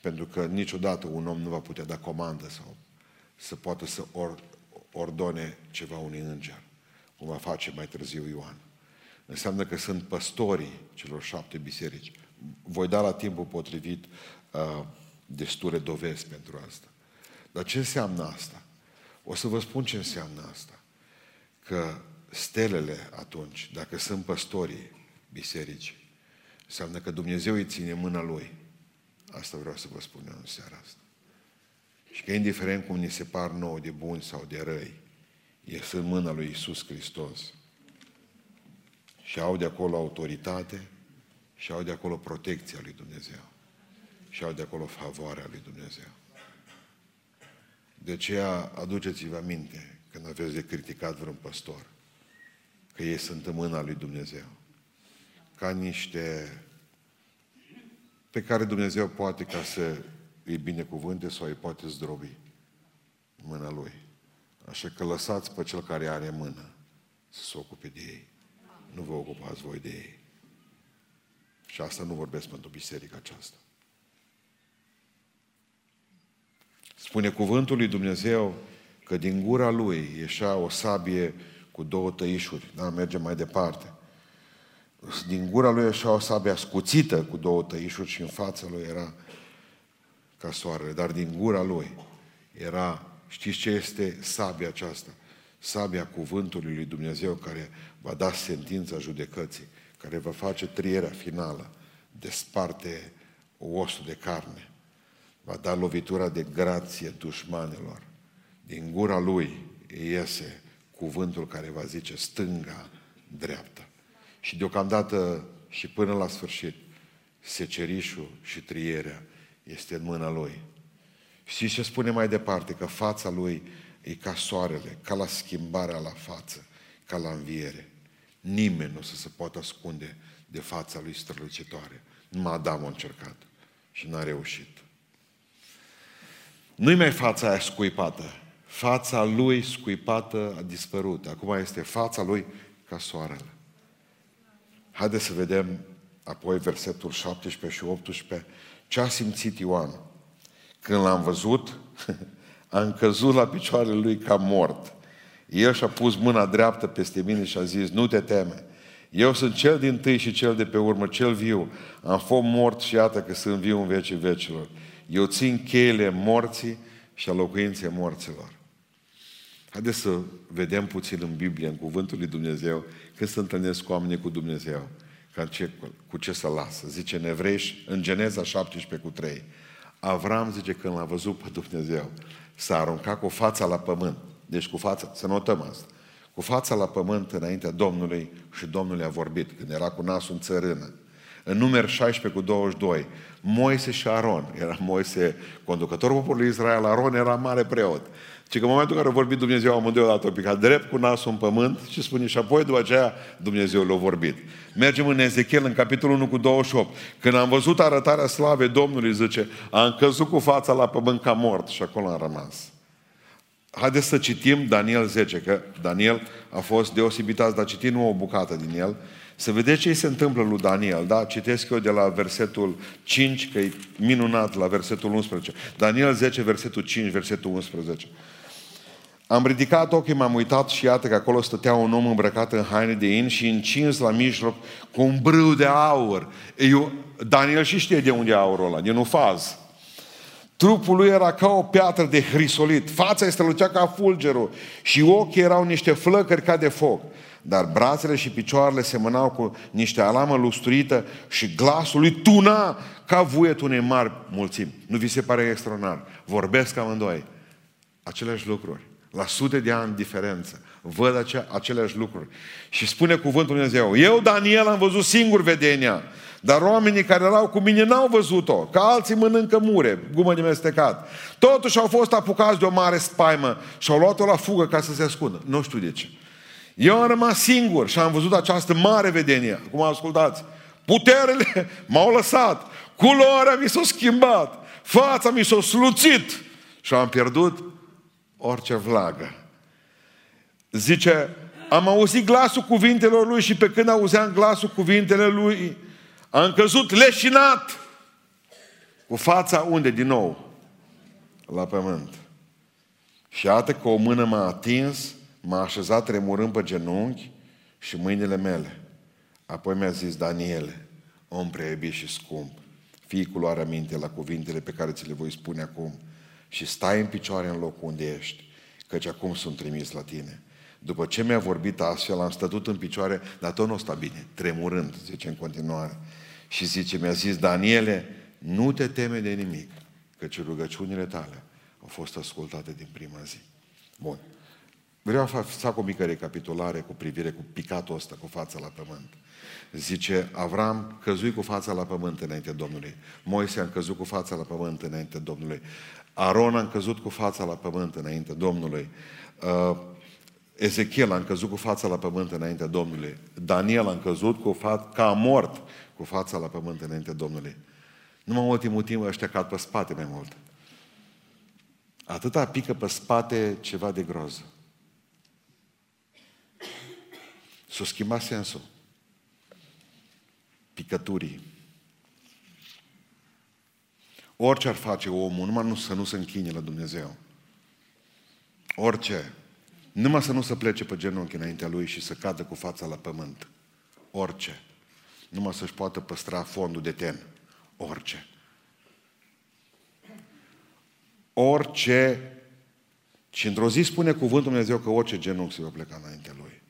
Pentru 0.00 0.26
că 0.26 0.46
niciodată 0.46 1.06
un 1.06 1.26
om 1.26 1.40
nu 1.40 1.48
va 1.48 1.60
putea 1.60 1.84
da 1.84 1.98
comandă 1.98 2.48
sau 2.48 2.76
să 3.36 3.56
poată 3.56 3.86
să 3.86 4.04
or, 4.12 4.34
ordone 4.92 5.58
ceva 5.70 5.98
unui 5.98 6.18
înger, 6.18 6.62
cum 7.18 7.26
va 7.26 7.36
face 7.36 7.72
mai 7.76 7.86
târziu 7.86 8.28
Ioan. 8.28 8.56
Înseamnă 9.26 9.66
că 9.66 9.76
sunt 9.76 10.02
păstorii 10.02 10.80
celor 10.94 11.22
șapte 11.22 11.58
biserici. 11.58 12.12
Voi 12.62 12.88
da 12.88 13.00
la 13.00 13.12
timpul 13.12 13.44
potrivit 13.44 14.04
uh, 14.50 14.84
destule 15.26 15.78
dovezi 15.78 16.26
pentru 16.26 16.60
asta. 16.66 16.86
Dar 17.52 17.64
ce 17.64 17.78
înseamnă 17.78 18.24
asta? 18.24 18.62
O 19.24 19.34
să 19.34 19.48
vă 19.48 19.60
spun 19.60 19.84
ce 19.84 19.96
înseamnă 19.96 20.48
asta. 20.50 20.80
Că 21.64 22.00
stelele 22.30 23.08
atunci, 23.16 23.70
dacă 23.72 23.98
sunt 23.98 24.24
păstorii 24.24 24.90
bisericii, 25.32 26.08
înseamnă 26.66 26.98
că 26.98 27.10
Dumnezeu 27.10 27.54
îi 27.54 27.64
ține 27.64 27.92
mâna 27.92 28.22
Lui. 28.22 28.52
Asta 29.30 29.58
vreau 29.58 29.76
să 29.76 29.88
vă 29.92 30.00
spun 30.00 30.22
eu 30.28 30.36
în 30.38 30.46
seara 30.46 30.80
asta. 30.82 31.00
Și 32.12 32.22
că 32.22 32.32
indiferent 32.32 32.86
cum 32.86 32.96
ni 32.96 33.10
se 33.10 33.24
par 33.24 33.50
nouă 33.50 33.78
de 33.78 33.90
buni 33.90 34.22
sau 34.22 34.44
de 34.48 34.60
răi, 34.64 34.92
e 35.64 35.80
în 35.92 36.02
mâna 36.02 36.32
lui 36.32 36.50
Isus 36.50 36.86
Hristos. 36.86 37.40
și 39.22 39.40
au 39.40 39.56
de 39.56 39.64
acolo 39.64 39.96
autoritate 39.96 40.88
și 41.60 41.72
au 41.72 41.82
de 41.82 41.90
acolo 41.90 42.16
protecția 42.16 42.78
lui 42.82 42.92
Dumnezeu 42.92 43.40
și 44.28 44.44
au 44.44 44.52
de 44.52 44.62
acolo 44.62 44.86
favoarea 44.86 45.46
lui 45.50 45.60
Dumnezeu. 45.60 46.08
De 47.94 48.12
aceea 48.12 48.60
aduceți-vă 48.60 49.36
aminte 49.36 49.98
când 50.10 50.26
aveți 50.26 50.54
de 50.54 50.64
criticat 50.64 51.16
vreun 51.16 51.36
păstor 51.40 51.86
că 52.94 53.02
ei 53.02 53.18
sunt 53.18 53.46
în 53.46 53.54
mâna 53.54 53.82
lui 53.82 53.94
Dumnezeu. 53.94 54.44
Ca 55.56 55.70
niște 55.70 56.52
pe 58.30 58.42
care 58.42 58.64
Dumnezeu 58.64 59.08
poate 59.08 59.44
ca 59.44 59.62
să 59.62 60.02
îi 60.44 60.58
binecuvânte 60.58 61.28
sau 61.28 61.46
îi 61.46 61.54
poate 61.54 61.88
zdrobi 61.88 62.36
în 63.36 63.44
mâna 63.44 63.70
Lui. 63.70 63.92
Așa 64.66 64.88
că 64.88 65.04
lăsați 65.04 65.54
pe 65.54 65.62
cel 65.62 65.82
care 65.82 66.06
are 66.06 66.30
mână 66.30 66.74
să 67.28 67.44
se 67.44 67.58
ocupe 67.58 67.88
de 67.88 68.00
ei. 68.00 68.28
Nu 68.94 69.02
vă 69.02 69.12
ocupați 69.12 69.62
voi 69.62 69.78
de 69.78 69.88
ei. 69.88 70.19
Și 71.72 71.80
asta 71.80 72.02
nu 72.02 72.14
vorbesc 72.14 72.46
pentru 72.46 72.68
biserica 72.68 73.16
aceasta. 73.16 73.56
Spune 76.94 77.30
cuvântul 77.30 77.76
lui 77.76 77.88
Dumnezeu 77.88 78.54
că 79.04 79.16
din 79.16 79.42
gura 79.42 79.70
lui 79.70 80.14
ieșea 80.18 80.54
o 80.54 80.68
sabie 80.68 81.34
cu 81.70 81.82
două 81.82 82.10
tăișuri. 82.10 82.70
Da, 82.74 82.90
mergem 82.90 83.22
mai 83.22 83.36
departe. 83.36 83.92
Din 85.26 85.50
gura 85.50 85.70
lui 85.70 85.84
ieșea 85.84 86.10
o 86.10 86.18
sabie 86.18 86.50
ascuțită 86.50 87.22
cu 87.24 87.36
două 87.36 87.62
tăișuri 87.62 88.08
și 88.08 88.20
în 88.20 88.28
fața 88.28 88.66
lui 88.70 88.82
era 88.82 89.14
ca 90.38 90.52
soarele. 90.52 90.92
Dar 90.92 91.12
din 91.12 91.34
gura 91.36 91.62
lui 91.62 91.90
era, 92.52 93.06
știți 93.28 93.58
ce 93.58 93.70
este 93.70 94.18
sabia 94.20 94.68
aceasta? 94.68 95.10
Sabia 95.58 96.06
cuvântului 96.06 96.74
lui 96.74 96.84
Dumnezeu 96.84 97.34
care 97.34 97.70
va 98.00 98.14
da 98.14 98.32
sentința 98.32 98.98
judecății, 98.98 99.66
care 100.02 100.18
va 100.18 100.30
face 100.30 100.66
trierea 100.66 101.10
finală, 101.10 101.70
desparte 102.18 103.12
osul 103.58 104.04
de 104.04 104.14
carne, 104.14 104.70
va 105.44 105.56
da 105.56 105.74
lovitura 105.74 106.28
de 106.28 106.42
grație 106.42 107.08
dușmanilor. 107.08 108.02
Din 108.66 108.92
gura 108.92 109.18
lui 109.18 109.66
iese 110.00 110.62
cuvântul 110.90 111.46
care 111.46 111.70
va 111.70 111.84
zice 111.84 112.16
stânga, 112.16 112.90
dreapta. 113.38 113.88
Și 114.40 114.56
deocamdată 114.56 115.44
și 115.68 115.88
până 115.88 116.12
la 116.12 116.28
sfârșit, 116.28 116.74
secerișul 117.40 118.30
și 118.42 118.62
trierea 118.62 119.22
este 119.62 119.94
în 119.94 120.02
mâna 120.02 120.30
lui. 120.30 120.60
Și 121.44 121.68
ce 121.68 121.82
spune 121.82 122.10
mai 122.10 122.28
departe? 122.28 122.72
Că 122.72 122.86
fața 122.86 123.30
lui 123.30 123.62
e 124.00 124.14
ca 124.14 124.34
soarele, 124.34 124.98
ca 125.02 125.14
la 125.14 125.26
schimbarea 125.26 125.98
la 125.98 126.10
față, 126.10 126.66
ca 127.06 127.16
la 127.16 127.30
înviere. 127.30 127.88
Nimeni 128.40 128.92
nu 128.92 128.98
o 128.98 129.02
să 129.02 129.16
se 129.16 129.28
poată 129.36 129.58
ascunde 129.58 130.16
de 130.46 130.60
fața 130.60 131.00
lui 131.02 131.14
strălucitoare. 131.14 132.02
Numai 132.28 132.52
Adam 132.52 132.84
a 132.84 132.86
încercat 132.86 133.36
și 133.92 134.08
n-a 134.08 134.22
reușit. 134.22 134.78
Nu-i 136.74 136.94
mai 136.94 137.10
fața 137.10 137.48
aia 137.48 137.60
scuipată. 137.60 138.22
Fața 138.64 139.24
lui 139.24 139.62
scuipată 139.62 140.54
a 140.58 140.62
dispărut. 140.62 141.26
Acum 141.26 141.54
este 141.54 141.80
fața 141.80 142.22
lui 142.22 142.46
ca 142.88 142.98
soarele. 142.98 143.44
Haideți 144.90 145.24
să 145.24 145.32
vedem 145.32 145.80
apoi 146.22 146.58
versetul 146.58 147.10
17 147.10 147.78
și 147.78 147.84
18 147.84 148.46
ce 148.88 149.00
a 149.00 149.08
simțit 149.08 149.58
Ioan. 149.58 149.90
Când 150.80 151.02
l-am 151.02 151.22
văzut, 151.22 151.76
am 152.68 152.92
căzut 152.92 153.34
la 153.34 153.46
picioarele 153.46 153.94
lui 153.94 154.18
ca 154.18 154.36
mort. 154.36 154.94
El 155.50 155.72
și-a 155.72 155.86
pus 155.86 156.16
mâna 156.16 156.46
dreaptă 156.46 156.86
peste 156.86 157.22
mine 157.22 157.44
și 157.44 157.58
a 157.58 157.64
zis, 157.64 157.90
nu 157.90 158.06
te 158.06 158.20
teme. 158.20 158.64
Eu 159.10 159.34
sunt 159.34 159.54
cel 159.54 159.78
din 159.78 159.98
tâi 159.98 160.16
și 160.16 160.32
cel 160.32 160.56
de 160.56 160.64
pe 160.64 160.78
urmă, 160.78 161.06
cel 161.06 161.34
viu. 161.34 161.72
Am 162.02 162.18
fost 162.18 162.42
mort 162.42 162.80
și 162.80 162.94
iată 162.94 163.22
că 163.22 163.34
sunt 163.34 163.60
viu 163.60 163.80
în 163.80 163.86
vecii 163.86 164.16
vecilor. 164.16 164.68
Eu 165.06 165.26
țin 165.26 165.62
cheile 165.62 166.08
morții 166.08 166.78
și 167.14 167.30
a 167.30 167.32
locuinței 167.32 167.90
morților. 167.92 168.52
Haideți 169.70 169.98
să 169.98 170.18
vedem 170.46 170.86
puțin 170.86 171.18
în 171.22 171.36
Biblie, 171.36 171.68
în 171.68 171.76
Cuvântul 171.76 172.18
lui 172.18 172.26
Dumnezeu, 172.26 172.84
când 173.16 173.30
se 173.30 173.38
întâlnesc 173.38 173.82
cu 173.82 173.92
oamenii 173.92 174.20
cu 174.20 174.28
Dumnezeu, 174.28 174.88
ca 175.34 175.46
ce, 175.46 175.70
cu 176.06 176.18
ce 176.18 176.32
să 176.32 176.48
lasă. 176.48 176.86
Zice 176.88 177.16
în 177.16 177.24
Evrești, 177.24 177.76
în 177.86 178.02
Geneza 178.02 178.42
17 178.42 179.08
cu 179.08 179.12
3. 179.12 179.42
Avram 180.00 180.52
zice 180.52 180.72
când 180.72 180.96
l-a 180.96 181.04
văzut 181.04 181.38
pe 181.38 181.48
Dumnezeu, 181.52 182.10
s-a 182.54 182.78
aruncat 182.78 183.18
cu 183.18 183.28
fața 183.28 183.64
la 183.64 183.78
pământ. 183.78 184.16
Deci 184.50 184.68
cu 184.68 184.76
fața, 184.76 185.10
să 185.14 185.26
notăm 185.26 185.66
asta. 185.70 185.84
Cu 186.34 186.40
fața 186.40 186.74
la 186.74 186.86
pământ 186.86 187.32
înaintea 187.32 187.70
Domnului 187.70 188.32
și 188.52 188.66
Domnul 188.66 188.98
i-a 188.98 189.08
vorbit, 189.08 189.50
când 189.58 189.70
era 189.70 189.90
cu 189.90 190.02
nasul 190.02 190.34
în 190.34 190.40
țărână. 190.40 190.92
În 191.44 191.58
numeri 191.58 191.88
16 191.88 192.40
cu 192.40 192.46
22, 192.46 193.06
Moise 193.40 193.90
și 193.90 194.08
Aron, 194.08 194.54
era 194.60 194.76
Moise 194.80 195.36
conducătorul 195.64 196.16
poporului 196.16 196.48
Israel, 196.48 196.84
Aron 196.84 197.14
era 197.14 197.34
mare 197.34 197.64
preot. 197.64 198.00
Și 198.50 198.58
că 198.58 198.64
în 198.64 198.70
momentul 198.70 198.96
în 198.96 199.02
care 199.02 199.14
a 199.14 199.16
vorbit 199.16 199.38
Dumnezeu, 199.38 199.74
amândoi 199.74 200.02
odată 200.02 200.26
a 200.26 200.32
picat 200.32 200.58
drept 200.58 200.90
cu 200.90 200.96
nasul 200.96 201.30
în 201.30 201.36
pământ 201.36 201.78
și 201.88 202.02
spune 202.02 202.26
și 202.26 202.38
apoi 202.38 202.64
după 202.64 202.78
aceea 202.78 203.14
Dumnezeu 203.36 203.84
l-a 203.84 203.94
vorbit. 203.94 204.36
Mergem 204.76 205.06
în 205.06 205.18
Ezechiel, 205.18 205.64
în 205.64 205.74
capitolul 205.74 206.16
1 206.16 206.28
cu 206.28 206.38
28. 206.38 206.96
Când 207.20 207.34
am 207.34 207.48
văzut 207.48 207.80
arătarea 207.80 208.26
slavei 208.26 208.68
Domnului, 208.68 209.14
zice, 209.14 209.48
am 209.70 209.96
căzut 209.98 210.28
cu 210.28 210.38
fața 210.38 210.72
la 210.72 210.88
pământ 210.88 211.22
ca 211.22 211.32
mort 211.32 211.68
și 211.68 211.82
acolo 211.82 212.08
am 212.08 212.18
rămas. 212.20 212.70
Haideți 213.70 214.06
să 214.06 214.18
citim 214.18 214.66
Daniel 214.66 215.06
10, 215.06 215.38
că 215.38 215.60
Daniel 215.82 216.20
a 216.48 216.58
fost 216.58 216.94
deosebit 216.94 217.40
azi, 217.40 217.54
dar 217.54 217.64
citim 217.64 218.00
o 218.00 218.14
bucată 218.14 218.54
din 218.54 218.80
el. 218.80 218.96
Să 219.36 219.52
vedeți 219.52 219.80
ce 219.80 219.92
se 219.92 220.06
întâmplă 220.06 220.42
lui 220.42 220.58
Daniel, 220.58 221.04
da? 221.06 221.24
Citesc 221.24 221.70
eu 221.70 221.78
de 221.78 221.90
la 221.90 222.08
versetul 222.08 222.76
5, 223.02 223.52
că 223.52 223.58
e 223.58 223.72
minunat 223.96 224.56
la 224.56 224.66
versetul 224.66 225.12
11. 225.12 225.52
Daniel 225.76 226.14
10, 226.14 226.42
versetul 226.42 226.82
5, 226.82 227.10
versetul 227.10 227.50
11. 227.50 228.06
Am 229.26 229.46
ridicat 229.46 229.92
ochii, 229.92 230.14
m-am 230.14 230.34
uitat 230.34 230.68
și 230.68 230.84
iată 230.84 231.08
că 231.08 231.14
acolo 231.14 231.42
stătea 231.42 231.74
un 231.74 231.92
om 231.92 232.06
îmbrăcat 232.06 232.52
în 232.52 232.64
haine 232.70 232.92
de 232.92 233.06
in 233.06 233.28
și 233.28 233.48
încins 233.48 233.98
la 233.98 234.10
mijloc 234.10 234.54
cu 234.92 235.02
un 235.02 235.18
brâu 235.22 235.54
de 235.54 235.64
aur. 235.64 236.28
Eu, 236.56 236.92
Daniel 237.28 237.64
și 237.64 237.78
știe 237.78 238.00
de 238.00 238.10
unde 238.10 238.30
e 238.30 238.34
aurul 238.34 238.66
ăla, 238.66 238.80
din 238.80 238.96
ufaz. 238.96 239.59
Trupul 240.60 240.96
lui 240.96 241.08
era 241.08 241.32
ca 241.32 241.48
o 241.48 241.62
piatră 241.62 242.04
de 242.04 242.22
hrisolit, 242.22 242.90
fața 242.90 243.26
este 243.26 243.30
strălucea 243.30 243.68
ca 243.68 243.86
fulgerul 243.86 244.50
și 244.82 245.02
ochii 245.02 245.42
erau 245.42 245.64
niște 245.64 245.92
flăcări 245.92 246.42
ca 246.42 246.56
de 246.56 246.68
foc. 246.68 247.02
Dar 247.42 247.64
brațele 247.64 248.16
și 248.16 248.30
picioarele 248.30 248.82
semănau 248.82 249.30
cu 249.30 249.56
niște 249.70 250.00
alamă 250.00 250.36
lustruită 250.36 251.04
și 251.28 251.54
glasul 251.54 252.00
lui 252.00 252.10
tuna 252.10 252.78
ca 253.06 253.22
vuietul 253.22 253.68
unei 253.68 253.80
mari 253.80 254.12
mulțimi. 254.30 254.74
Nu 254.86 254.96
vi 254.96 255.08
se 255.08 255.20
pare 255.20 255.48
extraordinar? 255.50 256.04
Vorbesc 256.24 256.76
amândoi. 256.76 257.24
Aceleași 258.02 258.46
lucruri 258.46 258.80
la 259.10 259.26
sute 259.26 259.60
de 259.60 259.72
ani 259.72 259.96
diferență, 259.96 260.60
văd 260.80 261.16
ace- 261.16 261.46
aceleași 261.52 261.96
lucruri. 261.96 262.26
Și 262.68 262.86
spune 262.86 263.14
cuvântul 263.14 263.54
Dumnezeu, 263.54 263.96
eu, 263.96 264.20
Daniel, 264.20 264.66
am 264.66 264.78
văzut 264.78 265.04
singur 265.04 265.42
vedenia, 265.42 266.02
dar 266.40 266.60
oamenii 266.60 267.04
care 267.04 267.24
erau 267.24 267.48
cu 267.48 267.60
mine 267.60 267.82
n-au 267.82 268.06
văzut-o, 268.06 268.56
ca 268.56 268.80
alții 268.80 269.14
mănâncă 269.14 269.58
mure, 269.58 270.08
gumă 270.14 270.34
de 270.34 270.40
mestecat. 270.40 271.08
Totuși 271.38 271.78
au 271.78 271.86
fost 271.86 272.12
apucați 272.12 272.58
de 272.58 272.64
o 272.64 272.70
mare 272.70 272.98
spaimă 272.98 273.56
și 273.78 273.90
au 273.90 273.98
luat-o 273.98 274.24
la 274.24 274.36
fugă 274.36 274.66
ca 274.66 274.80
să 274.80 274.94
se 274.94 275.02
ascundă. 275.02 275.40
Nu 275.46 275.62
știu 275.62 275.78
de 275.78 275.92
ce. 275.92 276.08
Eu 276.74 277.00
am 277.00 277.08
rămas 277.08 277.38
singur 277.38 277.88
și 277.88 277.98
am 277.98 278.12
văzut 278.12 278.32
această 278.32 278.74
mare 278.74 279.10
vedenie. 279.10 279.60
Acum 279.66 279.82
ascultați. 279.82 280.44
Puterele 280.84 281.70
m-au 281.86 282.14
lăsat. 282.14 282.66
Culoarea 282.96 283.54
mi 283.54 283.68
s-a 283.68 283.80
schimbat. 283.84 284.66
Fața 284.82 285.30
mi 285.30 285.44
s-a 285.44 285.60
sluțit. 285.60 286.42
Și 286.80 286.94
am 286.94 287.08
pierdut 287.08 287.64
orice 288.36 288.74
vlagă. 288.74 289.34
Zice, 290.70 291.36
am 291.68 291.88
auzit 291.88 292.24
glasul 292.24 292.62
cuvintelor 292.62 293.26
lui 293.26 293.40
și 293.40 293.56
pe 293.56 293.70
când 293.70 293.88
auzeam 293.88 294.32
glasul 294.34 294.72
cuvintele 294.74 295.26
lui, 295.26 295.76
am 296.30 296.52
căzut 296.52 296.90
leșinat 296.90 297.78
cu 299.08 299.16
fața 299.16 299.60
unde 299.60 299.90
din 299.90 300.06
nou? 300.06 300.54
La 301.46 301.66
pământ. 301.66 302.14
Și 303.28 303.46
iată 303.46 303.72
că 303.72 303.88
o 303.88 303.96
mână 303.96 304.24
m-a 304.24 304.46
atins, 304.46 305.14
m-a 305.40 305.62
așezat 305.62 306.04
tremurând 306.04 306.52
pe 306.52 306.62
genunchi 306.62 307.30
și 307.78 307.96
mâinile 307.96 308.36
mele. 308.36 308.80
Apoi 309.46 309.74
mi-a 309.74 309.90
zis, 309.90 310.16
Daniele, 310.16 310.88
om 311.28 311.50
preiebit 311.50 311.92
și 311.92 312.08
scump, 312.08 312.58
fii 313.06 313.26
cu 313.26 313.38
luarea 313.38 313.64
minte 313.64 313.96
la 313.96 314.08
cuvintele 314.08 314.60
pe 314.60 314.72
care 314.72 314.92
ți 314.92 315.06
le 315.06 315.12
voi 315.12 315.32
spune 315.32 315.62
acum 315.62 316.00
și 316.48 316.66
stai 316.66 317.00
în 317.00 317.06
picioare 317.06 317.48
în 317.48 317.58
locul 317.58 317.88
unde 317.88 318.14
ești, 318.14 318.44
căci 318.86 319.06
acum 319.06 319.34
sunt 319.34 319.56
trimis 319.56 319.92
la 319.92 320.02
tine. 320.02 320.42
După 320.78 321.06
ce 321.06 321.22
mi-a 321.22 321.38
vorbit 321.38 321.80
astfel, 321.80 322.20
am 322.20 322.30
stătut 322.30 322.66
în 322.66 322.76
picioare, 322.76 323.20
dar 323.40 323.52
tot 323.52 323.68
nu 323.68 323.78
sta 323.78 323.94
bine, 323.94 324.26
tremurând, 324.34 324.94
zice 325.04 325.28
în 325.28 325.36
continuare. 325.36 325.98
Și 326.50 326.64
zice, 326.64 326.98
mi-a 326.98 327.12
zis, 327.12 327.36
Daniele, 327.36 328.04
nu 328.38 328.72
te 328.72 328.88
teme 328.88 329.18
de 329.18 329.32
nimic, 329.32 329.70
căci 330.18 330.42
rugăciunile 330.42 331.06
tale 331.06 331.42
au 331.80 331.86
fost 331.86 332.16
ascultate 332.16 332.72
din 332.76 332.88
prima 332.92 333.18
zi. 333.24 333.36
Bun. 333.98 334.18
Vreau 335.02 335.26
să 335.26 335.36
fac 335.36 335.76
o 335.76 335.82
mică 335.82 336.04
recapitulare 336.04 336.80
cu 336.80 336.94
privire 336.94 337.30
cu 337.30 337.44
picatul 337.52 337.94
ăsta, 337.94 338.16
cu 338.20 338.26
fața 338.26 338.58
la 338.60 338.66
pământ. 338.66 339.08
Zice, 339.72 340.30
Avram 340.32 340.98
căzui 341.02 341.32
cu 341.32 341.42
fața 341.42 341.72
la 341.72 341.84
pământ 341.84 342.20
înainte 342.20 342.52
Domnului. 342.52 342.94
Moise 343.24 343.60
a 343.60 343.68
căzut 343.68 343.96
cu 343.96 344.04
fața 344.04 344.36
la 344.36 344.42
pământ 344.42 344.82
înainte 344.82 345.18
Domnului. 345.18 345.60
Aron 346.12 346.56
a 346.56 346.68
căzut 346.68 346.98
cu 346.98 347.08
fața 347.08 347.44
la 347.44 347.54
pământ 347.54 347.94
înainte 347.94 348.32
Domnului. 348.32 348.88
Uh, 349.42 349.76
Ezechiel 350.60 351.12
a 351.12 351.24
căzut 351.24 351.50
cu 351.50 351.56
fața 351.56 351.88
la 351.88 351.98
pământ 351.98 352.32
înainte 352.32 352.66
Domnului. 352.66 353.16
Daniel 353.34 353.88
a 353.88 353.98
căzut 353.98 354.40
cu 354.42 354.52
fața, 354.52 354.88
ca 354.94 355.12
mort 355.12 355.62
cu 356.00 356.06
fața 356.06 356.38
la 356.38 356.48
pământ 356.48 356.80
înainte 356.80 357.12
Domnului. 357.12 357.56
Numai 358.24 358.48
ultimul 358.48 358.82
timp 358.82 359.02
ăștia 359.02 359.28
cad 359.28 359.48
pe 359.48 359.56
spate 359.56 359.94
mai 359.94 360.04
mult. 360.04 360.36
Atâta 362.04 362.46
pică 362.46 362.74
pe 362.74 362.86
spate 362.86 363.56
ceva 363.60 363.92
de 363.92 364.02
groză. 364.02 364.42
S-a 367.70 367.84
schimbat 367.84 368.22
sensul. 368.22 368.60
Picăturii. 370.74 371.40
Orice 374.36 374.68
ar 374.68 374.74
face 374.74 375.08
omul, 375.08 375.46
numai 375.46 375.66
nu 375.66 375.74
să 375.74 375.94
nu 375.94 376.04
se 376.04 376.16
închine 376.16 376.50
la 376.50 376.60
Dumnezeu. 376.60 377.16
Orice. 378.76 379.34
Numai 379.92 380.22
să 380.22 380.32
nu 380.32 380.42
se 380.42 380.56
plece 380.56 380.84
pe 380.84 380.96
genunchi 380.96 381.36
înaintea 381.36 381.68
lui 381.68 381.86
și 381.86 382.00
să 382.00 382.14
cadă 382.14 382.44
cu 382.44 382.54
fața 382.54 382.86
la 382.86 382.96
pământ. 382.96 383.48
Orice. 384.10 384.64
Numai 385.30 385.54
să-și 385.54 385.74
poată 385.74 386.00
păstra 386.00 386.42
fondul 386.42 386.82
de 386.82 386.92
ten. 386.92 387.18
Orice. 387.76 388.26
Orice. 391.32 392.32
Și 393.30 393.46
într-o 393.46 393.70
zi 393.70 393.82
spune 393.82 394.12
cuvântul 394.12 394.50
Dumnezeu 394.50 394.78
că 394.78 394.90
orice 394.90 395.18
genunchi 395.18 395.54
se 395.54 395.62
va 395.62 395.68
pleca 395.68 396.00
înaintea 396.02 396.32
lui. 396.36 396.62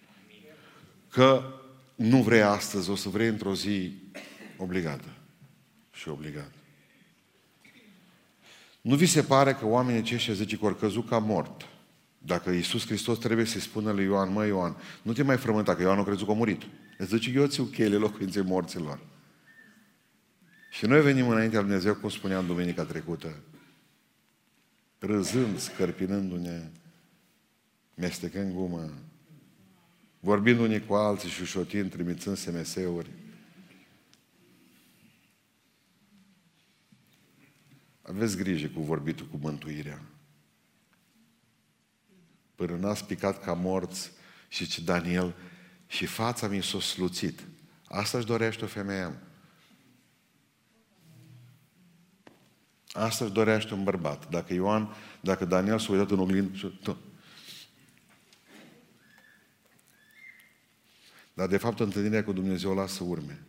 Că 1.08 1.54
nu 1.94 2.22
vrei 2.22 2.42
astăzi, 2.42 2.90
o 2.90 2.96
să 2.96 3.08
vrei 3.08 3.28
într-o 3.28 3.54
zi 3.54 3.92
obligată. 4.56 5.08
Și 5.92 6.08
obligat. 6.08 6.50
Nu 8.80 8.94
vi 8.94 9.06
se 9.06 9.22
pare 9.22 9.54
că 9.54 9.66
oamenii 9.66 10.00
aceștia 10.00 10.34
zice 10.34 10.56
că 10.56 10.66
au 10.66 10.74
căzut 10.74 11.08
ca 11.08 11.18
mort? 11.18 11.68
Dacă 12.22 12.50
Iisus 12.50 12.86
Hristos 12.86 13.18
trebuie 13.18 13.44
să-i 13.44 13.60
spună 13.60 13.92
lui 13.92 14.04
Ioan, 14.04 14.32
mă 14.32 14.46
Ioan, 14.46 14.76
nu 15.02 15.12
te 15.12 15.22
mai 15.22 15.36
frământa, 15.36 15.74
că 15.74 15.82
Ioan 15.82 15.98
a 15.98 16.04
crezut 16.04 16.26
că 16.26 16.32
a 16.32 16.34
murit. 16.34 16.62
Îți 16.98 17.08
zice, 17.08 17.30
eu 17.30 17.46
ți-o 17.46 17.64
cheile 17.64 17.96
locuinței 17.96 18.42
morților. 18.42 19.00
Și 20.70 20.86
noi 20.86 21.02
venim 21.02 21.28
înaintea 21.28 21.60
lui 21.60 21.68
Dumnezeu, 21.68 21.94
cum 21.94 22.08
spuneam 22.08 22.46
duminica 22.46 22.84
trecută, 22.84 23.36
râzând, 24.98 25.58
scărpinându-ne, 25.58 26.70
mestecând 27.94 28.52
gumă, 28.52 28.90
vorbind 30.20 30.58
unii 30.58 30.86
cu 30.86 30.94
alții, 30.94 31.28
șușotind, 31.28 31.90
trimițând 31.90 32.36
SMS-uri. 32.36 33.10
Aveți 38.02 38.36
grijă 38.36 38.66
cu 38.68 38.80
vorbitul 38.80 39.26
cu 39.26 39.38
mântuirea. 39.40 40.09
Până 42.60 42.76
n-ați 42.76 43.04
picat 43.04 43.42
ca 43.42 43.52
morți 43.52 44.12
și 44.48 44.66
ce 44.66 44.80
Daniel 44.80 45.34
și 45.86 46.06
fața 46.06 46.48
mi 46.48 46.62
s-a 46.62 46.80
sluțit. 46.80 47.46
Asta 47.88 48.18
își 48.18 48.26
dorește 48.26 48.64
o 48.64 48.66
femeie. 48.66 49.18
Asta 52.92 53.24
își 53.24 53.32
dorește 53.32 53.74
un 53.74 53.84
bărbat. 53.84 54.28
Dacă 54.28 54.52
Ioan, 54.52 54.94
dacă 55.20 55.44
Daniel 55.44 55.78
s-a 55.78 55.92
uitat 55.92 56.10
în 56.10 56.18
oglindă, 56.18 56.72
Dar 61.34 61.48
de 61.48 61.56
fapt 61.56 61.80
întâlnirea 61.80 62.24
cu 62.24 62.32
Dumnezeu 62.32 62.74
lasă 62.74 63.04
urme. 63.04 63.46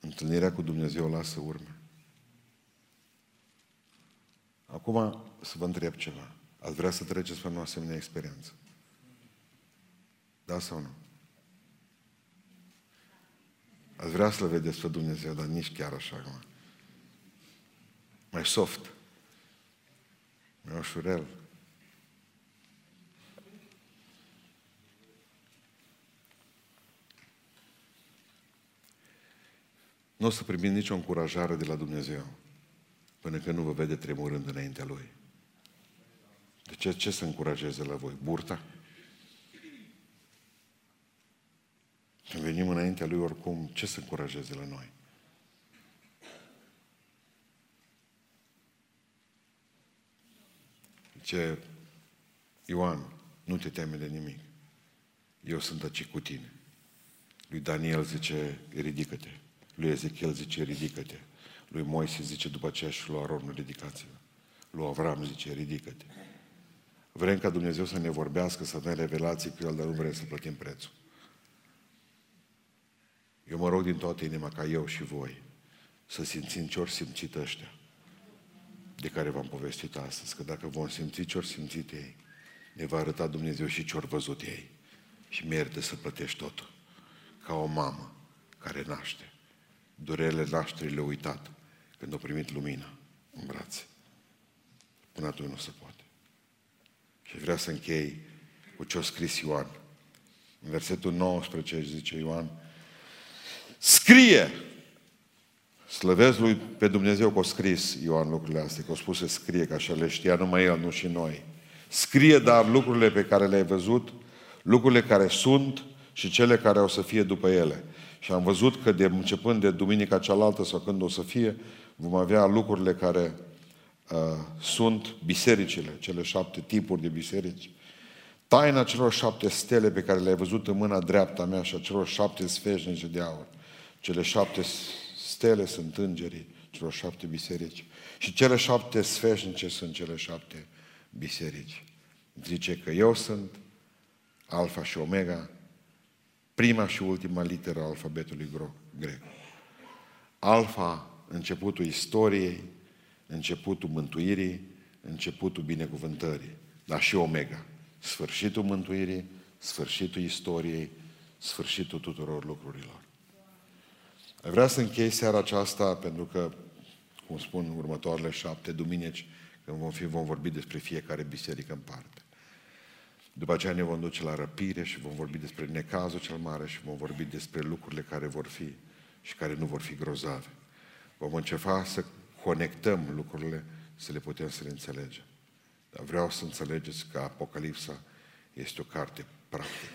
Întâlnirea 0.00 0.52
cu 0.52 0.62
Dumnezeu 0.62 1.10
lasă 1.10 1.40
urme. 1.40 1.78
Acum 4.66 5.24
să 5.40 5.54
vă 5.58 5.64
întreb 5.64 5.94
ceva. 5.94 6.39
Ați 6.60 6.74
vrea 6.74 6.90
să 6.90 7.04
treceți 7.04 7.40
pe 7.40 7.48
o 7.48 7.60
asemenea 7.60 7.96
experiență? 7.96 8.52
Da 10.44 10.58
sau 10.58 10.80
nu? 10.80 10.90
Ați 13.96 14.10
vrea 14.10 14.30
să-L 14.30 14.48
vedeți 14.48 14.80
pe 14.80 14.88
Dumnezeu, 14.88 15.34
dar 15.34 15.46
nici 15.46 15.72
chiar 15.72 15.92
așa 15.92 16.16
acum. 16.16 16.40
Mai 18.30 18.46
soft. 18.46 18.90
Mai 20.62 20.78
ușurel. 20.78 21.26
Nu 30.16 30.26
o 30.26 30.30
să 30.30 30.44
primim 30.44 30.72
nicio 30.72 30.94
încurajare 30.94 31.56
de 31.56 31.64
la 31.64 31.76
Dumnezeu 31.76 32.26
până 33.20 33.38
când 33.38 33.56
nu 33.56 33.62
vă 33.62 33.72
vede 33.72 33.96
tremurând 33.96 34.48
înaintea 34.48 34.84
Lui. 34.84 35.18
De 36.70 36.76
ce, 36.76 36.92
ce 36.92 37.10
să 37.10 37.24
încurajeze 37.24 37.84
la 37.84 37.94
voi? 37.94 38.16
Burta? 38.22 38.60
Când 42.28 42.42
venim 42.42 42.68
înaintea 42.68 43.06
Lui 43.06 43.18
oricum, 43.18 43.70
ce 43.72 43.86
să 43.86 44.00
încurajeze 44.00 44.54
la 44.54 44.64
noi? 44.64 44.90
Ce 51.22 51.58
Ioan, 52.64 53.12
nu 53.44 53.56
te 53.56 53.68
teme 53.68 53.96
de 53.96 54.06
nimic. 54.06 54.38
Eu 55.44 55.60
sunt 55.60 55.82
aici 55.82 56.04
cu 56.06 56.20
tine. 56.20 56.52
Lui 57.48 57.60
Daniel 57.60 58.04
zice, 58.04 58.60
ridică-te. 58.68 59.38
Lui 59.74 59.88
Ezechiel 59.88 60.32
zice, 60.32 60.62
ridică-te. 60.62 61.18
Lui 61.68 61.82
Moise 61.82 62.22
zice 62.22 62.48
după 62.48 62.66
aceea 62.66 62.90
și 62.90 63.08
lui 63.08 63.18
Aron, 63.18 63.52
ridicați-vă. 63.56 64.14
Lui 64.70 64.86
Avram 64.86 65.24
zice, 65.24 65.52
ridică-te. 65.52 66.04
Vrem 67.12 67.38
ca 67.38 67.50
Dumnezeu 67.50 67.84
să 67.84 67.98
ne 67.98 68.10
vorbească, 68.10 68.64
să 68.64 68.76
avem 68.76 68.94
revelații 68.94 69.50
cu 69.50 69.56
El, 69.60 69.76
dar 69.76 69.86
nu 69.86 69.92
vrem 69.92 70.12
să 70.12 70.24
plătim 70.24 70.54
prețul. 70.54 70.90
Eu 73.50 73.58
mă 73.58 73.68
rog 73.68 73.82
din 73.82 73.96
toată 73.96 74.24
inima 74.24 74.48
ca 74.48 74.64
eu 74.64 74.86
și 74.86 75.02
voi 75.02 75.42
să 76.06 76.24
simțim 76.24 76.66
ce 76.66 76.80
ori 76.80 76.90
simțit 76.90 77.34
ăștia 77.34 77.72
de 79.00 79.08
care 79.08 79.30
v-am 79.30 79.48
povestit 79.48 79.96
astăzi. 79.96 80.36
Că 80.36 80.42
dacă 80.42 80.66
vom 80.66 80.88
simți 80.88 81.22
ce 81.22 81.38
ori 81.38 81.46
simțit 81.46 81.90
ei, 81.90 82.16
ne 82.74 82.86
va 82.86 82.98
arăta 82.98 83.26
Dumnezeu 83.26 83.66
și 83.66 83.84
ce 83.84 83.96
ori 83.96 84.06
văzut 84.06 84.40
ei. 84.40 84.70
Și 85.28 85.46
merită 85.46 85.80
să 85.80 85.96
plătești 85.96 86.38
totul. 86.38 86.70
Ca 87.44 87.54
o 87.54 87.66
mamă 87.66 88.14
care 88.58 88.82
naște. 88.86 89.32
Durerile 89.94 90.46
nașterii 90.50 90.94
le 90.94 91.00
uitat 91.00 91.50
când 91.98 92.12
au 92.12 92.18
primit 92.18 92.52
lumina 92.52 92.92
în 93.32 93.46
brațe. 93.46 93.82
Până 95.12 95.26
atunci 95.26 95.48
nu 95.48 95.56
se 95.56 95.70
poate. 95.80 95.99
Și 97.30 97.38
vreau 97.38 97.56
să 97.56 97.70
închei 97.70 98.20
cu 98.76 98.84
ce 98.84 98.98
a 98.98 99.02
scris 99.02 99.40
Ioan. 99.40 99.66
În 100.64 100.70
versetul 100.70 101.12
19 101.12 101.82
zice 101.82 102.18
Ioan, 102.18 102.50
scrie! 103.78 104.50
Slăvesc 105.88 106.38
lui 106.38 106.54
pe 106.54 106.88
Dumnezeu 106.88 107.30
că 107.30 107.38
a 107.38 107.42
scris 107.42 107.98
Ioan 108.04 108.30
lucrurile 108.30 108.60
astea, 108.60 108.84
că 108.86 108.92
a 108.92 108.94
spus 108.94 109.18
să 109.18 109.26
scrie, 109.26 109.66
că 109.66 109.74
așa 109.74 109.94
le 109.94 110.08
știa 110.08 110.34
numai 110.34 110.64
el, 110.64 110.78
nu 110.78 110.90
și 110.90 111.06
noi. 111.06 111.42
Scrie 111.88 112.38
dar 112.38 112.68
lucrurile 112.68 113.10
pe 113.10 113.24
care 113.24 113.46
le-ai 113.46 113.64
văzut, 113.64 114.12
lucrurile 114.62 115.02
care 115.02 115.28
sunt 115.28 115.84
și 116.12 116.30
cele 116.30 116.56
care 116.56 116.80
o 116.80 116.88
să 116.88 117.02
fie 117.02 117.22
după 117.22 117.48
ele. 117.48 117.84
Și 118.18 118.32
am 118.32 118.42
văzut 118.42 118.82
că 118.82 118.92
de 118.92 119.04
începând 119.04 119.60
de 119.60 119.70
duminica 119.70 120.18
cealaltă 120.18 120.64
sau 120.64 120.78
când 120.78 121.02
o 121.02 121.08
să 121.08 121.22
fie, 121.22 121.56
vom 121.96 122.14
avea 122.14 122.46
lucrurile 122.46 122.94
care 122.94 123.20
uh, 123.20 123.49
sunt 124.60 125.14
bisericile, 125.24 125.96
cele 125.98 126.22
șapte 126.22 126.60
tipuri 126.60 127.00
de 127.00 127.08
biserici. 127.08 127.70
Taina 128.48 128.84
celor 128.84 129.12
șapte 129.12 129.48
stele 129.48 129.90
pe 129.90 130.02
care 130.02 130.18
le-ai 130.18 130.36
văzut 130.36 130.68
în 130.68 130.76
mâna 130.76 131.00
dreapta 131.00 131.44
mea 131.44 131.62
și 131.62 131.74
a 131.74 131.78
celor 131.78 132.06
șapte 132.06 132.46
sfeșnice 132.46 133.06
de 133.06 133.20
aur. 133.20 133.46
Cele 134.00 134.22
șapte 134.22 134.62
stele 135.16 135.64
sunt 135.64 135.96
îngerii 135.96 136.46
celor 136.70 136.92
șapte 136.92 137.26
biserici. 137.26 137.84
Și 138.18 138.32
cele 138.32 138.56
șapte 138.56 139.02
sfeșnice 139.02 139.68
sunt 139.68 139.94
cele 139.94 140.16
șapte 140.16 140.66
biserici. 141.10 141.84
Zice 142.44 142.76
că 142.76 142.90
eu 142.90 143.14
sunt 143.14 143.54
Alfa 144.46 144.84
și 144.84 144.98
Omega, 144.98 145.50
prima 146.54 146.86
și 146.88 147.02
ultima 147.02 147.42
literă 147.42 147.80
a 147.80 147.86
alfabetului 147.86 148.50
grec. 148.98 149.20
Alfa, 150.38 151.10
începutul 151.28 151.84
istoriei, 151.84 152.64
începutul 153.30 153.88
mântuirii, 153.88 154.60
începutul 155.00 155.62
binecuvântării, 155.62 156.56
dar 156.84 157.00
și 157.00 157.14
Omega, 157.16 157.64
sfârșitul 157.98 158.62
mântuirii, 158.62 159.30
sfârșitul 159.58 160.22
istoriei, 160.22 160.90
sfârșitul 161.38 161.98
tuturor 161.98 162.44
lucrurilor. 162.44 163.00
Vreau 164.42 164.68
să 164.68 164.80
închei 164.80 165.10
seara 165.10 165.38
aceasta 165.38 165.94
pentru 165.94 166.24
că, 166.24 166.52
cum 167.26 167.38
spun 167.38 167.74
următoarele 167.76 168.30
șapte 168.30 168.72
duminici, 168.72 169.26
când 169.64 169.76
vom 169.76 169.90
fi, 169.90 170.06
vom 170.06 170.24
vorbi 170.24 170.50
despre 170.50 170.78
fiecare 170.78 171.22
biserică 171.22 171.72
în 171.72 171.78
parte. 171.78 172.22
După 173.32 173.52
aceea 173.52 173.72
ne 173.72 173.82
vom 173.82 174.00
duce 174.00 174.22
la 174.22 174.34
răpire 174.34 174.84
și 174.84 175.00
vom 175.00 175.14
vorbi 175.14 175.38
despre 175.38 175.66
necazul 175.66 176.20
cel 176.20 176.36
mare 176.36 176.66
și 176.66 176.80
vom 176.84 176.96
vorbi 176.96 177.24
despre 177.24 177.60
lucrurile 177.60 178.00
care 178.00 178.26
vor 178.26 178.46
fi 178.46 178.72
și 179.22 179.34
care 179.34 179.54
nu 179.58 179.66
vor 179.66 179.80
fi 179.80 179.94
grozave. 179.94 180.46
Vom 181.18 181.34
încerca 181.34 181.84
să 181.84 182.04
conectăm 182.42 183.14
lucrurile, 183.14 183.64
să 183.96 184.12
le 184.12 184.18
putem 184.18 184.48
să 184.48 184.64
le 184.64 184.70
înțelegem. 184.70 185.24
Dar 185.90 186.04
vreau 186.04 186.30
să 186.30 186.44
înțelegeți 186.44 187.06
că 187.12 187.18
Apocalipsa 187.18 188.02
este 188.52 188.80
o 188.80 188.84
carte 188.84 189.26
practică. 189.48 189.92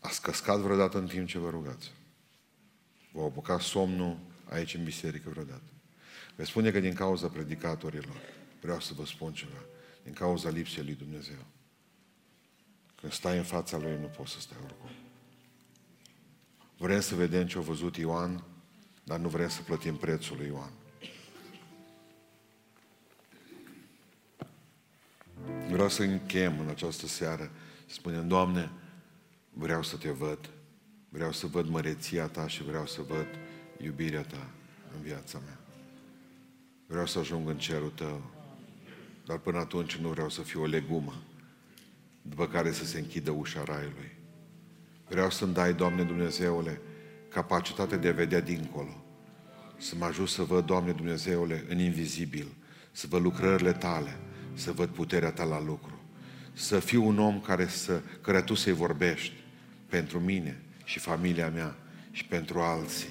Ați 0.00 0.22
căscat 0.22 0.58
vreodată 0.58 0.98
în 0.98 1.06
timp 1.06 1.28
ce 1.28 1.38
vă 1.38 1.50
rugați? 1.50 1.92
Vă 3.12 3.22
apuca 3.22 3.58
somnul 3.58 4.18
aici 4.48 4.74
în 4.74 4.84
biserică 4.84 5.28
vreodată? 5.28 5.62
Vă 6.36 6.44
spune 6.44 6.70
că 6.70 6.80
din 6.80 6.94
cauza 6.94 7.28
predicatorilor, 7.28 8.16
vreau 8.60 8.80
să 8.80 8.94
vă 8.94 9.06
spun 9.06 9.32
ceva, 9.32 9.64
din 10.02 10.12
cauza 10.12 10.48
lipsei 10.48 10.84
lui 10.84 10.94
Dumnezeu. 10.94 11.44
Când 13.00 13.12
stai 13.12 13.36
în 13.36 13.44
fața 13.44 13.76
Lui, 13.76 13.98
nu 14.00 14.06
poți 14.06 14.32
să 14.32 14.40
stai 14.40 14.58
oricum. 14.64 14.90
Vrem 16.76 17.00
să 17.00 17.14
vedem 17.14 17.46
ce 17.46 17.58
a 17.58 17.60
văzut 17.60 17.96
Ioan, 17.96 18.44
dar 19.10 19.18
nu 19.18 19.28
vrem 19.28 19.48
să 19.48 19.62
plătim 19.62 19.96
prețul 19.96 20.36
lui 20.36 20.46
Ioan. 20.46 20.70
Vreau 25.70 25.88
să 25.88 26.02
închem 26.02 26.60
în 26.60 26.68
această 26.68 27.06
seară. 27.06 27.50
Spunem, 27.86 28.28
Doamne, 28.28 28.70
vreau 29.52 29.82
să 29.82 29.96
Te 29.96 30.10
văd, 30.10 30.50
vreau 31.08 31.32
să 31.32 31.46
văd 31.46 31.68
măreția 31.68 32.26
Ta 32.26 32.48
și 32.48 32.62
vreau 32.62 32.86
să 32.86 33.02
văd 33.02 33.26
iubirea 33.82 34.22
Ta 34.22 34.50
în 34.94 35.02
viața 35.02 35.40
mea. 35.44 35.58
Vreau 36.86 37.06
să 37.06 37.18
ajung 37.18 37.48
în 37.48 37.58
cerul 37.58 37.90
Tău, 37.90 38.22
dar 39.26 39.38
până 39.38 39.58
atunci 39.58 39.96
nu 39.96 40.08
vreau 40.08 40.28
să 40.28 40.42
fiu 40.42 40.62
o 40.62 40.66
legumă, 40.66 41.22
după 42.22 42.48
care 42.48 42.72
să 42.72 42.84
se 42.84 42.98
închidă 42.98 43.30
ușa 43.30 43.64
raiului. 43.64 44.16
Vreau 45.08 45.30
să-mi 45.30 45.54
dai, 45.54 45.74
Doamne 45.74 46.02
Dumnezeule, 46.02 46.80
capacitatea 47.28 47.96
de 47.96 48.08
a 48.08 48.12
vedea 48.12 48.40
dincolo. 48.40 48.99
Să 49.80 49.94
mă 49.98 50.04
ajut 50.04 50.28
să 50.28 50.42
văd, 50.42 50.66
Doamne 50.66 50.92
Dumnezeule, 50.92 51.64
în 51.68 51.78
invizibil, 51.78 52.46
să 52.92 53.06
văd 53.08 53.22
lucrările 53.22 53.72
Tale, 53.72 54.16
să 54.54 54.72
văd 54.72 54.88
puterea 54.88 55.30
Ta 55.30 55.44
la 55.44 55.62
lucru. 55.62 56.00
Să 56.52 56.78
fiu 56.78 57.06
un 57.06 57.18
om 57.18 57.40
care, 57.40 57.66
să, 57.66 58.00
care 58.20 58.42
Tu 58.42 58.54
să-i 58.54 58.72
vorbești 58.72 59.34
pentru 59.86 60.20
mine 60.20 60.62
și 60.84 60.98
familia 60.98 61.48
mea 61.48 61.76
și 62.10 62.24
pentru 62.24 62.60
alții. 62.60 63.08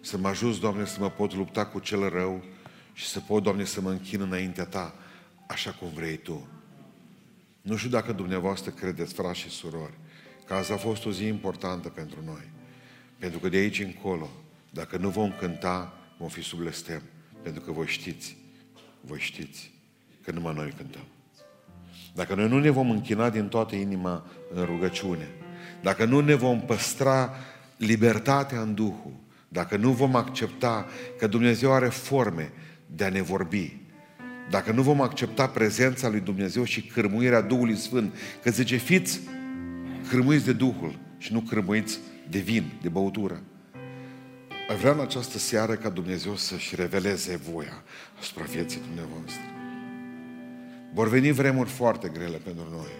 Să 0.00 0.18
mă 0.18 0.28
ajut, 0.28 0.60
Doamne, 0.60 0.84
să 0.84 0.96
mă 1.00 1.10
pot 1.10 1.34
lupta 1.34 1.66
cu 1.66 1.78
cel 1.78 2.08
rău 2.08 2.44
și 2.92 3.06
să 3.06 3.20
pot, 3.20 3.42
Doamne, 3.42 3.64
să 3.64 3.80
mă 3.80 3.90
închin 3.90 4.20
înaintea 4.20 4.64
Ta 4.64 4.94
așa 5.48 5.70
cum 5.70 5.88
vrei 5.94 6.16
Tu. 6.16 6.48
Nu 7.62 7.76
știu 7.76 7.90
dacă 7.90 8.12
dumneavoastră 8.12 8.70
credeți, 8.70 9.14
frați 9.14 9.38
și 9.38 9.48
surori, 9.48 9.98
că 10.46 10.54
asta 10.54 10.74
a 10.74 10.76
fost 10.76 11.06
o 11.06 11.12
zi 11.12 11.26
importantă 11.26 11.88
pentru 11.88 12.18
noi. 12.24 12.50
Pentru 13.18 13.38
că 13.38 13.48
de 13.48 13.56
aici 13.56 13.80
încolo, 13.80 14.30
dacă 14.70 14.96
nu 14.96 15.08
vom 15.08 15.32
cânta, 15.38 16.05
vom 16.16 16.28
fi 16.28 16.42
sub 16.42 16.60
lestem. 16.60 17.02
Pentru 17.42 17.62
că 17.62 17.72
voi 17.72 17.86
știți, 17.86 18.36
voi 19.00 19.18
știți 19.18 19.70
că 20.22 20.30
numai 20.30 20.54
noi 20.54 20.72
cântăm. 20.76 21.04
Dacă 22.14 22.34
noi 22.34 22.48
nu 22.48 22.58
ne 22.58 22.70
vom 22.70 22.90
închina 22.90 23.30
din 23.30 23.48
toată 23.48 23.74
inima 23.74 24.26
în 24.54 24.64
rugăciune, 24.64 25.28
dacă 25.82 26.04
nu 26.04 26.20
ne 26.20 26.34
vom 26.34 26.60
păstra 26.60 27.34
libertatea 27.76 28.60
în 28.60 28.74
Duhul, 28.74 29.12
dacă 29.48 29.76
nu 29.76 29.90
vom 29.90 30.14
accepta 30.14 30.86
că 31.18 31.26
Dumnezeu 31.26 31.72
are 31.72 31.88
forme 31.88 32.52
de 32.86 33.04
a 33.04 33.08
ne 33.08 33.22
vorbi, 33.22 33.80
dacă 34.50 34.72
nu 34.72 34.82
vom 34.82 35.00
accepta 35.00 35.48
prezența 35.48 36.08
lui 36.08 36.20
Dumnezeu 36.20 36.64
și 36.64 36.82
cârmuirea 36.82 37.40
Duhului 37.40 37.76
Sfânt, 37.76 38.14
că 38.42 38.50
zice, 38.50 38.76
fiți 38.76 39.20
cârmuiți 40.08 40.44
de 40.44 40.52
Duhul 40.52 40.98
și 41.18 41.32
nu 41.32 41.40
cârmuiți 41.40 41.98
de 42.30 42.38
vin, 42.38 42.72
de 42.82 42.88
băutură. 42.88 43.42
Ai 44.68 44.76
vrea 44.76 44.92
în 44.92 45.00
această 45.00 45.38
seară 45.38 45.74
ca 45.74 45.88
Dumnezeu 45.88 46.36
să-și 46.36 46.74
reveleze 46.74 47.36
voia 47.36 47.82
asupra 48.18 48.44
vieții 48.44 48.80
dumneavoastră. 48.80 49.42
Vor 50.92 51.08
veni 51.08 51.30
vremuri 51.30 51.68
foarte 51.68 52.08
grele 52.08 52.36
pentru 52.36 52.64
noi. 52.70 52.90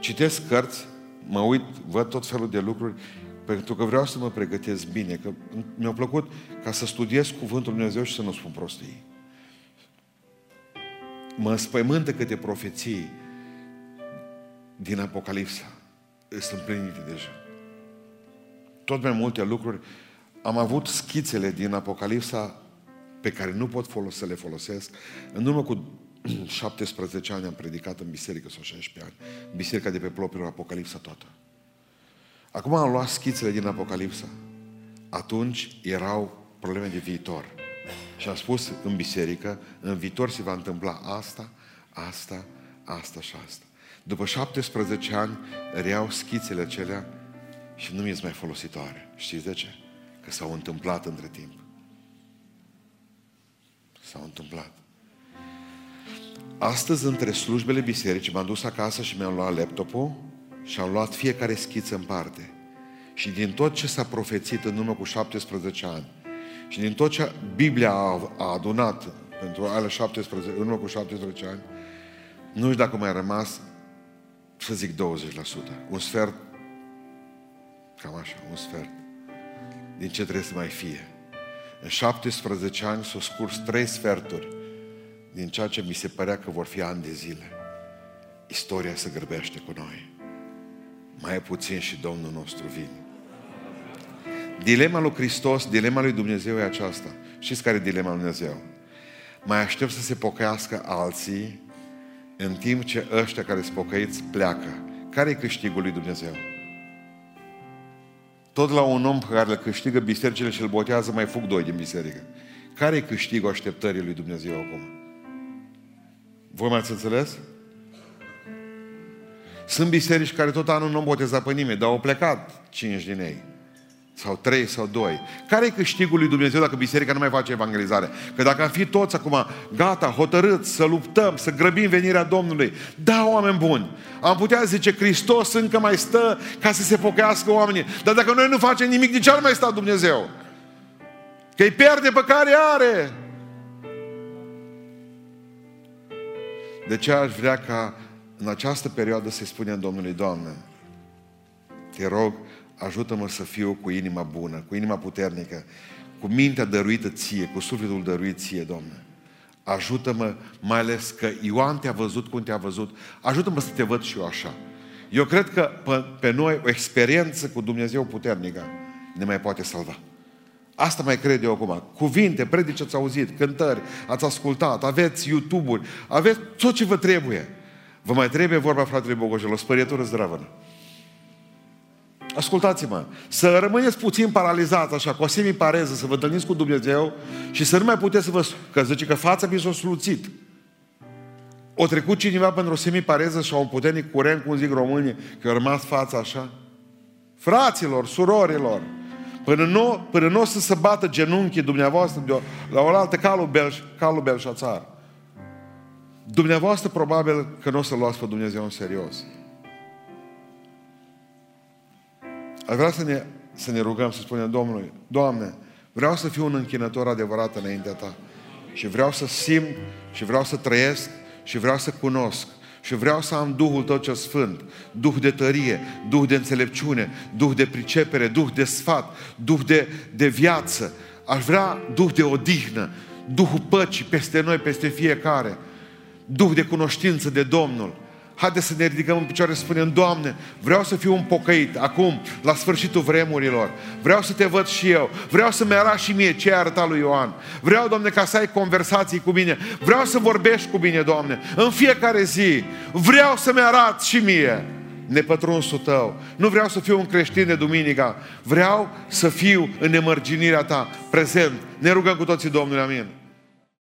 Citesc 0.00 0.48
cărți, 0.48 0.86
mă 1.26 1.40
uit, 1.40 1.62
văd 1.86 2.08
tot 2.08 2.26
felul 2.26 2.50
de 2.50 2.60
lucruri, 2.60 2.94
pentru 3.44 3.74
că 3.74 3.84
vreau 3.84 4.06
să 4.06 4.18
mă 4.18 4.30
pregătesc 4.30 4.86
bine, 4.86 5.14
că 5.14 5.30
mi-a 5.74 5.92
plăcut 5.92 6.30
ca 6.64 6.72
să 6.72 6.86
studiez 6.86 7.28
Cuvântul 7.28 7.72
Lui 7.72 7.80
Dumnezeu 7.80 8.02
și 8.02 8.14
să 8.14 8.22
nu 8.22 8.32
spun 8.32 8.50
prostii. 8.50 9.04
Mă 11.36 11.56
spăimântă 11.56 12.12
câte 12.12 12.36
profeții 12.36 13.10
din 14.76 15.00
Apocalipsa 15.00 15.72
sunt 16.40 16.58
împlinite 16.58 17.02
deja. 17.06 17.30
Tot 18.84 19.02
mai 19.02 19.12
multe 19.12 19.44
lucruri. 19.44 19.78
Am 20.44 20.58
avut 20.58 20.86
schițele 20.86 21.50
din 21.50 21.74
Apocalipsa 21.74 22.62
pe 23.20 23.32
care 23.32 23.52
nu 23.52 23.68
pot 23.68 23.86
folos, 23.86 24.16
să 24.16 24.26
le 24.26 24.34
folosesc. 24.34 24.90
În 25.32 25.46
urmă 25.46 25.62
cu 25.62 25.84
17 26.46 27.32
ani 27.32 27.46
am 27.46 27.52
predicat 27.52 28.00
în 28.00 28.10
biserică, 28.10 28.48
sau 28.48 28.62
16 28.62 29.12
ani, 29.12 29.30
biserica 29.56 29.90
de 29.90 29.98
pe 29.98 30.08
plopilor 30.08 30.46
Apocalipsa 30.46 30.98
toată. 30.98 31.24
Acum 32.50 32.74
am 32.74 32.90
luat 32.90 33.08
schițele 33.08 33.50
din 33.50 33.66
Apocalipsa. 33.66 34.26
Atunci 35.08 35.76
erau 35.82 36.46
probleme 36.60 36.86
de 36.86 36.98
viitor. 36.98 37.44
Și 38.16 38.28
am 38.28 38.34
spus 38.34 38.72
în 38.84 38.96
biserică, 38.96 39.60
în 39.80 39.96
viitor 39.96 40.30
se 40.30 40.42
va 40.42 40.52
întâmpla 40.52 40.92
asta, 40.92 41.50
asta, 41.90 42.44
asta 42.84 43.20
și 43.20 43.34
asta. 43.46 43.64
După 44.02 44.24
17 44.24 45.14
ani 45.14 45.38
reiau 45.74 46.10
schițele 46.10 46.60
acelea 46.60 47.06
și 47.74 47.94
nu 47.94 48.02
mi-e 48.02 48.18
mai 48.22 48.32
folositoare. 48.32 49.12
Știți 49.16 49.44
de 49.44 49.52
ce? 49.52 49.83
Că 50.24 50.30
s-au 50.30 50.52
întâmplat 50.52 51.06
între 51.06 51.28
timp. 51.28 51.52
S-au 54.04 54.22
întâmplat. 54.24 54.72
Astăzi, 56.58 57.06
între 57.06 57.32
slujbele 57.32 57.80
bisericii, 57.80 58.32
m-am 58.32 58.46
dus 58.46 58.64
acasă 58.64 59.02
și 59.02 59.18
mi-am 59.18 59.34
luat 59.34 59.56
laptopul 59.56 60.12
și 60.62 60.80
am 60.80 60.92
luat 60.92 61.14
fiecare 61.14 61.54
schiță 61.54 61.94
în 61.94 62.02
parte. 62.02 62.52
Și 63.14 63.30
din 63.30 63.52
tot 63.52 63.74
ce 63.74 63.86
s-a 63.86 64.04
profețit 64.04 64.64
în 64.64 64.78
urmă 64.78 64.94
cu 64.94 65.04
17 65.04 65.86
ani 65.86 66.06
și 66.68 66.80
din 66.80 66.94
tot 66.94 67.10
ce 67.10 67.32
Biblia 67.54 67.90
a, 67.90 68.32
a 68.38 68.52
adunat 68.52 69.06
pentru 69.40 69.64
ale 69.64 69.88
17, 69.88 70.50
în 70.50 70.58
urmă 70.58 70.76
cu 70.76 70.86
17 70.86 71.46
ani, 71.46 71.60
nu 72.52 72.62
știu 72.62 72.74
dacă 72.74 72.96
mai 72.96 73.08
a 73.08 73.12
rămas, 73.12 73.60
să 74.56 74.74
zic 74.74 74.92
20%. 74.92 74.96
Un 75.90 75.98
sfert, 75.98 76.34
cam 78.02 78.14
așa, 78.14 78.36
un 78.50 78.56
sfert, 78.56 78.88
din 79.98 80.08
ce 80.08 80.22
trebuie 80.22 80.44
să 80.44 80.54
mai 80.54 80.68
fie. 80.68 81.08
În 81.82 81.88
17 81.88 82.84
ani 82.84 83.04
s-au 83.04 83.20
scurs 83.20 83.58
trei 83.58 83.86
sferturi 83.86 84.48
din 85.32 85.48
ceea 85.48 85.66
ce 85.66 85.84
mi 85.86 85.94
se 85.94 86.08
părea 86.08 86.38
că 86.38 86.50
vor 86.50 86.66
fi 86.66 86.82
ani 86.82 87.02
de 87.02 87.12
zile. 87.12 87.50
Istoria 88.46 88.94
se 88.94 89.10
grăbește 89.14 89.58
cu 89.58 89.72
noi. 89.76 90.12
Mai 91.20 91.42
puțin 91.42 91.78
și 91.78 92.00
Domnul 92.00 92.32
nostru 92.32 92.66
vine. 92.66 93.04
Dilema 94.62 95.00
lui 95.00 95.12
Hristos, 95.12 95.68
dilema 95.68 96.00
lui 96.00 96.12
Dumnezeu 96.12 96.58
e 96.58 96.62
aceasta. 96.62 97.08
Știți 97.38 97.62
care 97.62 97.76
e 97.76 97.80
dilema 97.80 98.08
lui 98.08 98.18
Dumnezeu? 98.18 98.62
Mai 99.44 99.62
aștept 99.62 99.90
să 99.90 100.00
se 100.00 100.14
pocăiască 100.14 100.82
alții 100.84 101.62
în 102.36 102.54
timp 102.54 102.84
ce 102.84 103.06
ăștia 103.12 103.44
care 103.44 103.62
sunt 103.62 103.74
pocăiți 103.74 104.22
pleacă. 104.22 104.84
Care 105.10 105.30
e 105.30 105.34
câștigul 105.34 105.82
lui 105.82 105.92
Dumnezeu? 105.92 106.32
Tot 108.54 108.70
la 108.70 108.80
un 108.80 109.04
om 109.04 109.18
care 109.18 109.50
îl 109.50 109.56
câștigă 109.56 110.00
bisericile 110.00 110.50
și 110.50 110.62
îl 110.62 110.68
botează, 110.68 111.12
mai 111.12 111.26
fug 111.26 111.42
doi 111.42 111.62
din 111.62 111.76
biserică. 111.76 112.20
Care 112.74 112.96
e 112.96 113.00
câștigul 113.00 113.50
așteptării 113.50 114.02
lui 114.02 114.14
Dumnezeu 114.14 114.52
acum? 114.52 114.80
Voi 116.50 116.68
mai 116.68 116.78
ați 116.78 116.90
înțeles? 116.90 117.38
Sunt 119.66 119.88
biserici 119.88 120.34
care 120.34 120.50
tot 120.50 120.68
anul 120.68 120.90
nu 120.90 121.00
boteza 121.00 121.40
pe 121.40 121.52
nimeni, 121.52 121.78
dar 121.78 121.88
au 121.88 122.00
plecat 122.00 122.68
cinci 122.68 123.04
din 123.04 123.20
ei. 123.20 123.42
Sau 124.14 124.38
trei 124.40 124.66
sau 124.66 124.86
doi. 124.86 125.20
Care 125.48 125.66
e 125.66 125.70
câștigul 125.70 126.18
lui 126.18 126.28
Dumnezeu 126.28 126.60
dacă 126.60 126.76
biserica 126.76 127.12
nu 127.12 127.18
mai 127.18 127.28
face 127.28 127.52
evangelizare? 127.52 128.10
Că 128.36 128.42
dacă 128.42 128.62
am 128.62 128.68
fi 128.68 128.86
toți 128.86 129.16
acum 129.16 129.46
gata, 129.76 130.06
hotărâți 130.06 130.70
să 130.70 130.84
luptăm, 130.84 131.36
să 131.36 131.50
grăbim 131.50 131.88
venirea 131.88 132.22
Domnului, 132.22 132.72
da, 132.94 133.26
oameni 133.26 133.58
buni, 133.58 133.90
am 134.20 134.36
putea 134.36 134.62
zice, 134.64 134.94
Hristos 134.94 135.52
încă 135.52 135.78
mai 135.78 135.96
stă 135.96 136.38
ca 136.60 136.72
să 136.72 136.82
se 136.82 136.96
pocăiască 136.96 137.50
oamenii. 137.50 137.84
Dar 138.04 138.14
dacă 138.14 138.32
noi 138.32 138.48
nu 138.48 138.58
facem 138.58 138.88
nimic, 138.88 139.12
de 139.12 139.18
ce 139.18 139.30
ar 139.30 139.40
mai 139.40 139.52
sta 139.52 139.70
Dumnezeu? 139.70 140.30
Că 141.56 141.62
îi 141.62 141.70
pierde 141.70 142.08
pe 142.08 142.24
care 142.26 142.50
are. 142.74 143.12
De 146.88 146.96
ce 146.96 147.12
aș 147.12 147.32
vrea 147.32 147.56
ca 147.56 147.94
în 148.38 148.48
această 148.48 148.88
perioadă 148.88 149.30
să-i 149.30 149.46
spunem 149.46 149.80
Domnului, 149.80 150.12
Doamne, 150.12 150.50
te 151.96 152.08
rog, 152.08 152.32
ajută-mă 152.78 153.28
să 153.28 153.42
fiu 153.42 153.78
cu 153.80 153.90
inima 153.90 154.22
bună, 154.22 154.64
cu 154.68 154.74
inima 154.74 154.98
puternică, 154.98 155.64
cu 156.20 156.26
mintea 156.26 156.64
dăruită 156.64 157.08
ție, 157.08 157.44
cu 157.44 157.60
sufletul 157.60 158.02
dăruit 158.02 158.38
ție, 158.38 158.62
Doamne. 158.62 159.04
Ajută-mă, 159.62 160.34
mai 160.60 160.78
ales 160.78 161.10
că 161.10 161.30
Ioan 161.40 161.78
te-a 161.78 161.92
văzut 161.92 162.26
cum 162.26 162.42
te-a 162.42 162.56
văzut. 162.56 162.96
Ajută-mă 163.20 163.60
să 163.60 163.70
te 163.74 163.82
văd 163.82 164.02
și 164.02 164.18
eu 164.18 164.26
așa. 164.26 164.54
Eu 165.10 165.24
cred 165.24 165.50
că 165.50 165.70
pe, 165.84 166.04
pe 166.20 166.30
noi 166.30 166.60
o 166.64 166.68
experiență 166.68 167.48
cu 167.48 167.60
Dumnezeu 167.60 168.04
puternică 168.04 168.64
ne 169.16 169.24
mai 169.24 169.40
poate 169.40 169.62
salva. 169.62 169.98
Asta 170.74 171.02
mai 171.02 171.18
cred 171.18 171.42
eu 171.42 171.52
acum. 171.52 171.82
Cuvinte, 171.94 172.46
predici 172.46 172.80
ați 172.80 172.94
auzit, 172.94 173.38
cântări, 173.38 173.80
ați 174.06 174.24
ascultat, 174.24 174.84
aveți 174.84 175.28
YouTube-uri, 175.28 175.86
aveți 176.08 176.38
tot 176.56 176.74
ce 176.74 176.84
vă 176.84 176.96
trebuie. 176.96 177.48
Vă 178.02 178.12
mai 178.12 178.28
trebuie 178.28 178.58
vorba 178.58 178.84
fratele 178.84 179.14
Bogojel, 179.14 179.52
o 179.52 179.56
spărietură 179.56 180.02
zdravă. 180.02 180.48
Ascultați-mă, 182.36 183.04
să 183.28 183.58
rămâneți 183.58 183.98
puțin 183.98 184.30
paralizați 184.30 184.94
așa, 184.94 185.14
cu 185.14 185.22
o 185.22 185.26
semipareză, 185.26 185.94
să 185.94 186.06
vă 186.06 186.14
întâlniți 186.14 186.46
cu 186.46 186.54
Dumnezeu 186.54 187.12
și 187.50 187.64
să 187.64 187.78
nu 187.78 187.84
mai 187.84 187.98
puteți 187.98 188.24
să 188.24 188.30
vă... 188.30 188.46
Că 188.72 188.82
zice 188.82 189.06
că 189.06 189.14
fața 189.14 189.46
mi 189.46 189.60
s-a 189.60 189.72
sluțit. 189.72 190.30
O 191.74 191.86
trecut 191.86 192.18
cineva 192.18 192.50
pentru 192.50 192.72
o 192.72 192.76
semipareză 192.76 193.40
și 193.40 193.54
un 193.54 193.66
puternic 193.66 194.12
curent, 194.12 194.44
cum 194.44 194.56
zic 194.56 194.72
românii, 194.72 195.16
că 195.40 195.48
a 195.48 195.52
rămas 195.52 195.84
fața 195.84 196.18
așa? 196.18 196.48
Fraților, 197.38 198.06
surorilor, 198.06 198.80
până 199.44 199.64
nu, 199.64 200.06
până 200.10 200.28
nu 200.28 200.40
o 200.40 200.44
să 200.44 200.60
se 200.60 200.74
bată 200.74 201.06
genunchii 201.06 201.62
dumneavoastră 201.62 202.22
de 202.26 202.32
o, 202.32 202.40
la 202.70 202.80
o 202.80 202.86
altă 202.86 203.16
calul, 203.16 203.46
Belș, 203.46 203.78
calul 203.98 204.22
Belșațar, 204.22 204.82
dumneavoastră 206.24 206.88
probabil 206.88 207.46
că 207.62 207.70
nu 207.70 207.78
o 207.78 207.82
să 207.82 207.94
luați 207.94 208.18
pe 208.18 208.26
Dumnezeu 208.26 208.62
în 208.62 208.70
serios. 208.70 209.24
Aș 212.66 212.76
vrea 212.76 212.90
să 212.90 213.04
ne, 213.04 213.24
să 213.54 213.70
ne 213.70 213.80
rugăm, 213.80 214.10
să 214.10 214.20
spunem 214.20 214.50
Domnului, 214.50 214.92
Doamne, 215.06 215.54
vreau 215.92 216.16
să 216.16 216.28
fiu 216.28 216.44
un 216.44 216.54
închinător 216.54 217.08
adevărat 217.08 217.56
înaintea 217.56 217.92
Ta. 217.92 218.14
Și 218.72 218.88
vreau 218.88 219.12
să 219.12 219.26
simt, 219.26 219.76
și 220.12 220.24
vreau 220.24 220.44
să 220.44 220.56
trăiesc, 220.56 221.10
și 221.42 221.58
vreau 221.58 221.78
să 221.78 221.90
cunosc. 221.90 222.46
Și 222.80 222.94
vreau 222.94 223.20
să 223.20 223.34
am 223.34 223.54
Duhul 223.56 223.82
Tău 223.82 223.96
cel 223.96 224.14
Sfânt, 224.14 224.60
Duh 224.90 225.14
de 225.20 225.30
tărie, 225.30 225.80
Duh 226.08 226.28
de 226.28 226.34
înțelepciune, 226.34 227.10
Duh 227.36 227.50
de 227.56 227.66
pricepere, 227.66 228.28
Duh 228.28 228.48
de 228.54 228.64
sfat, 228.64 229.16
Duh 229.44 229.60
de, 229.66 229.88
de 230.14 230.26
viață. 230.26 230.92
Aș 231.26 231.44
vrea 231.44 231.78
Duh 231.94 232.12
de 232.14 232.22
odihnă, 232.22 232.90
Duhul 233.34 233.60
păcii 233.68 234.04
peste 234.04 234.40
noi, 234.40 234.58
peste 234.58 234.88
fiecare. 234.88 235.58
Duh 236.26 236.50
de 236.54 236.62
cunoștință 236.62 237.30
de 237.30 237.42
Domnul. 237.42 237.94
Haideți 238.34 238.66
să 238.66 238.74
ne 238.76 238.86
ridicăm 238.86 239.16
în 239.16 239.24
picioare 239.24 239.52
și 239.52 239.58
să 239.58 239.64
spunem, 239.64 239.92
Doamne, 239.92 240.34
vreau 240.60 240.84
să 240.84 240.96
fiu 240.96 241.14
un 241.14 241.22
pocăit 241.22 241.76
acum, 241.76 242.20
la 242.42 242.54
sfârșitul 242.54 243.00
vremurilor. 243.00 243.70
Vreau 244.02 244.22
să 244.22 244.32
te 244.32 244.44
văd 244.44 244.66
și 244.66 244.90
eu. 244.90 245.10
Vreau 245.30 245.50
să-mi 245.50 245.74
arăt 245.74 245.98
și 245.98 246.12
mie 246.12 246.32
ce 246.32 246.52
a 246.52 246.58
arătat 246.58 246.88
lui 246.88 246.98
Ioan. 246.98 247.34
Vreau, 247.60 247.88
Doamne, 247.88 248.08
ca 248.08 248.24
să 248.24 248.36
ai 248.36 248.50
conversații 248.52 249.20
cu 249.20 249.30
mine. 249.30 249.58
Vreau 249.80 250.04
să 250.04 250.18
vorbești 250.18 250.68
cu 250.70 250.78
mine, 250.78 251.02
Doamne, 251.02 251.38
în 251.56 251.70
fiecare 251.70 252.22
zi. 252.22 252.64
Vreau 252.92 253.36
să-mi 253.36 253.60
arăt 253.60 254.00
și 254.00 254.16
mie 254.16 254.64
nepătrunsul 255.06 255.78
tău. 255.78 256.16
Nu 256.36 256.48
vreau 256.48 256.68
să 256.68 256.80
fiu 256.80 256.98
un 256.98 257.06
creștin 257.06 257.46
de 257.46 257.54
duminica. 257.54 258.16
Vreau 258.42 258.88
să 259.06 259.28
fiu 259.28 259.68
în 259.80 259.90
nemărginirea 259.90 260.64
ta, 260.64 260.88
prezent. 261.10 261.52
Ne 261.78 261.90
rugăm 261.90 262.16
cu 262.16 262.24
toții, 262.24 262.50
Domnule, 262.50 262.80
amin. 262.80 263.06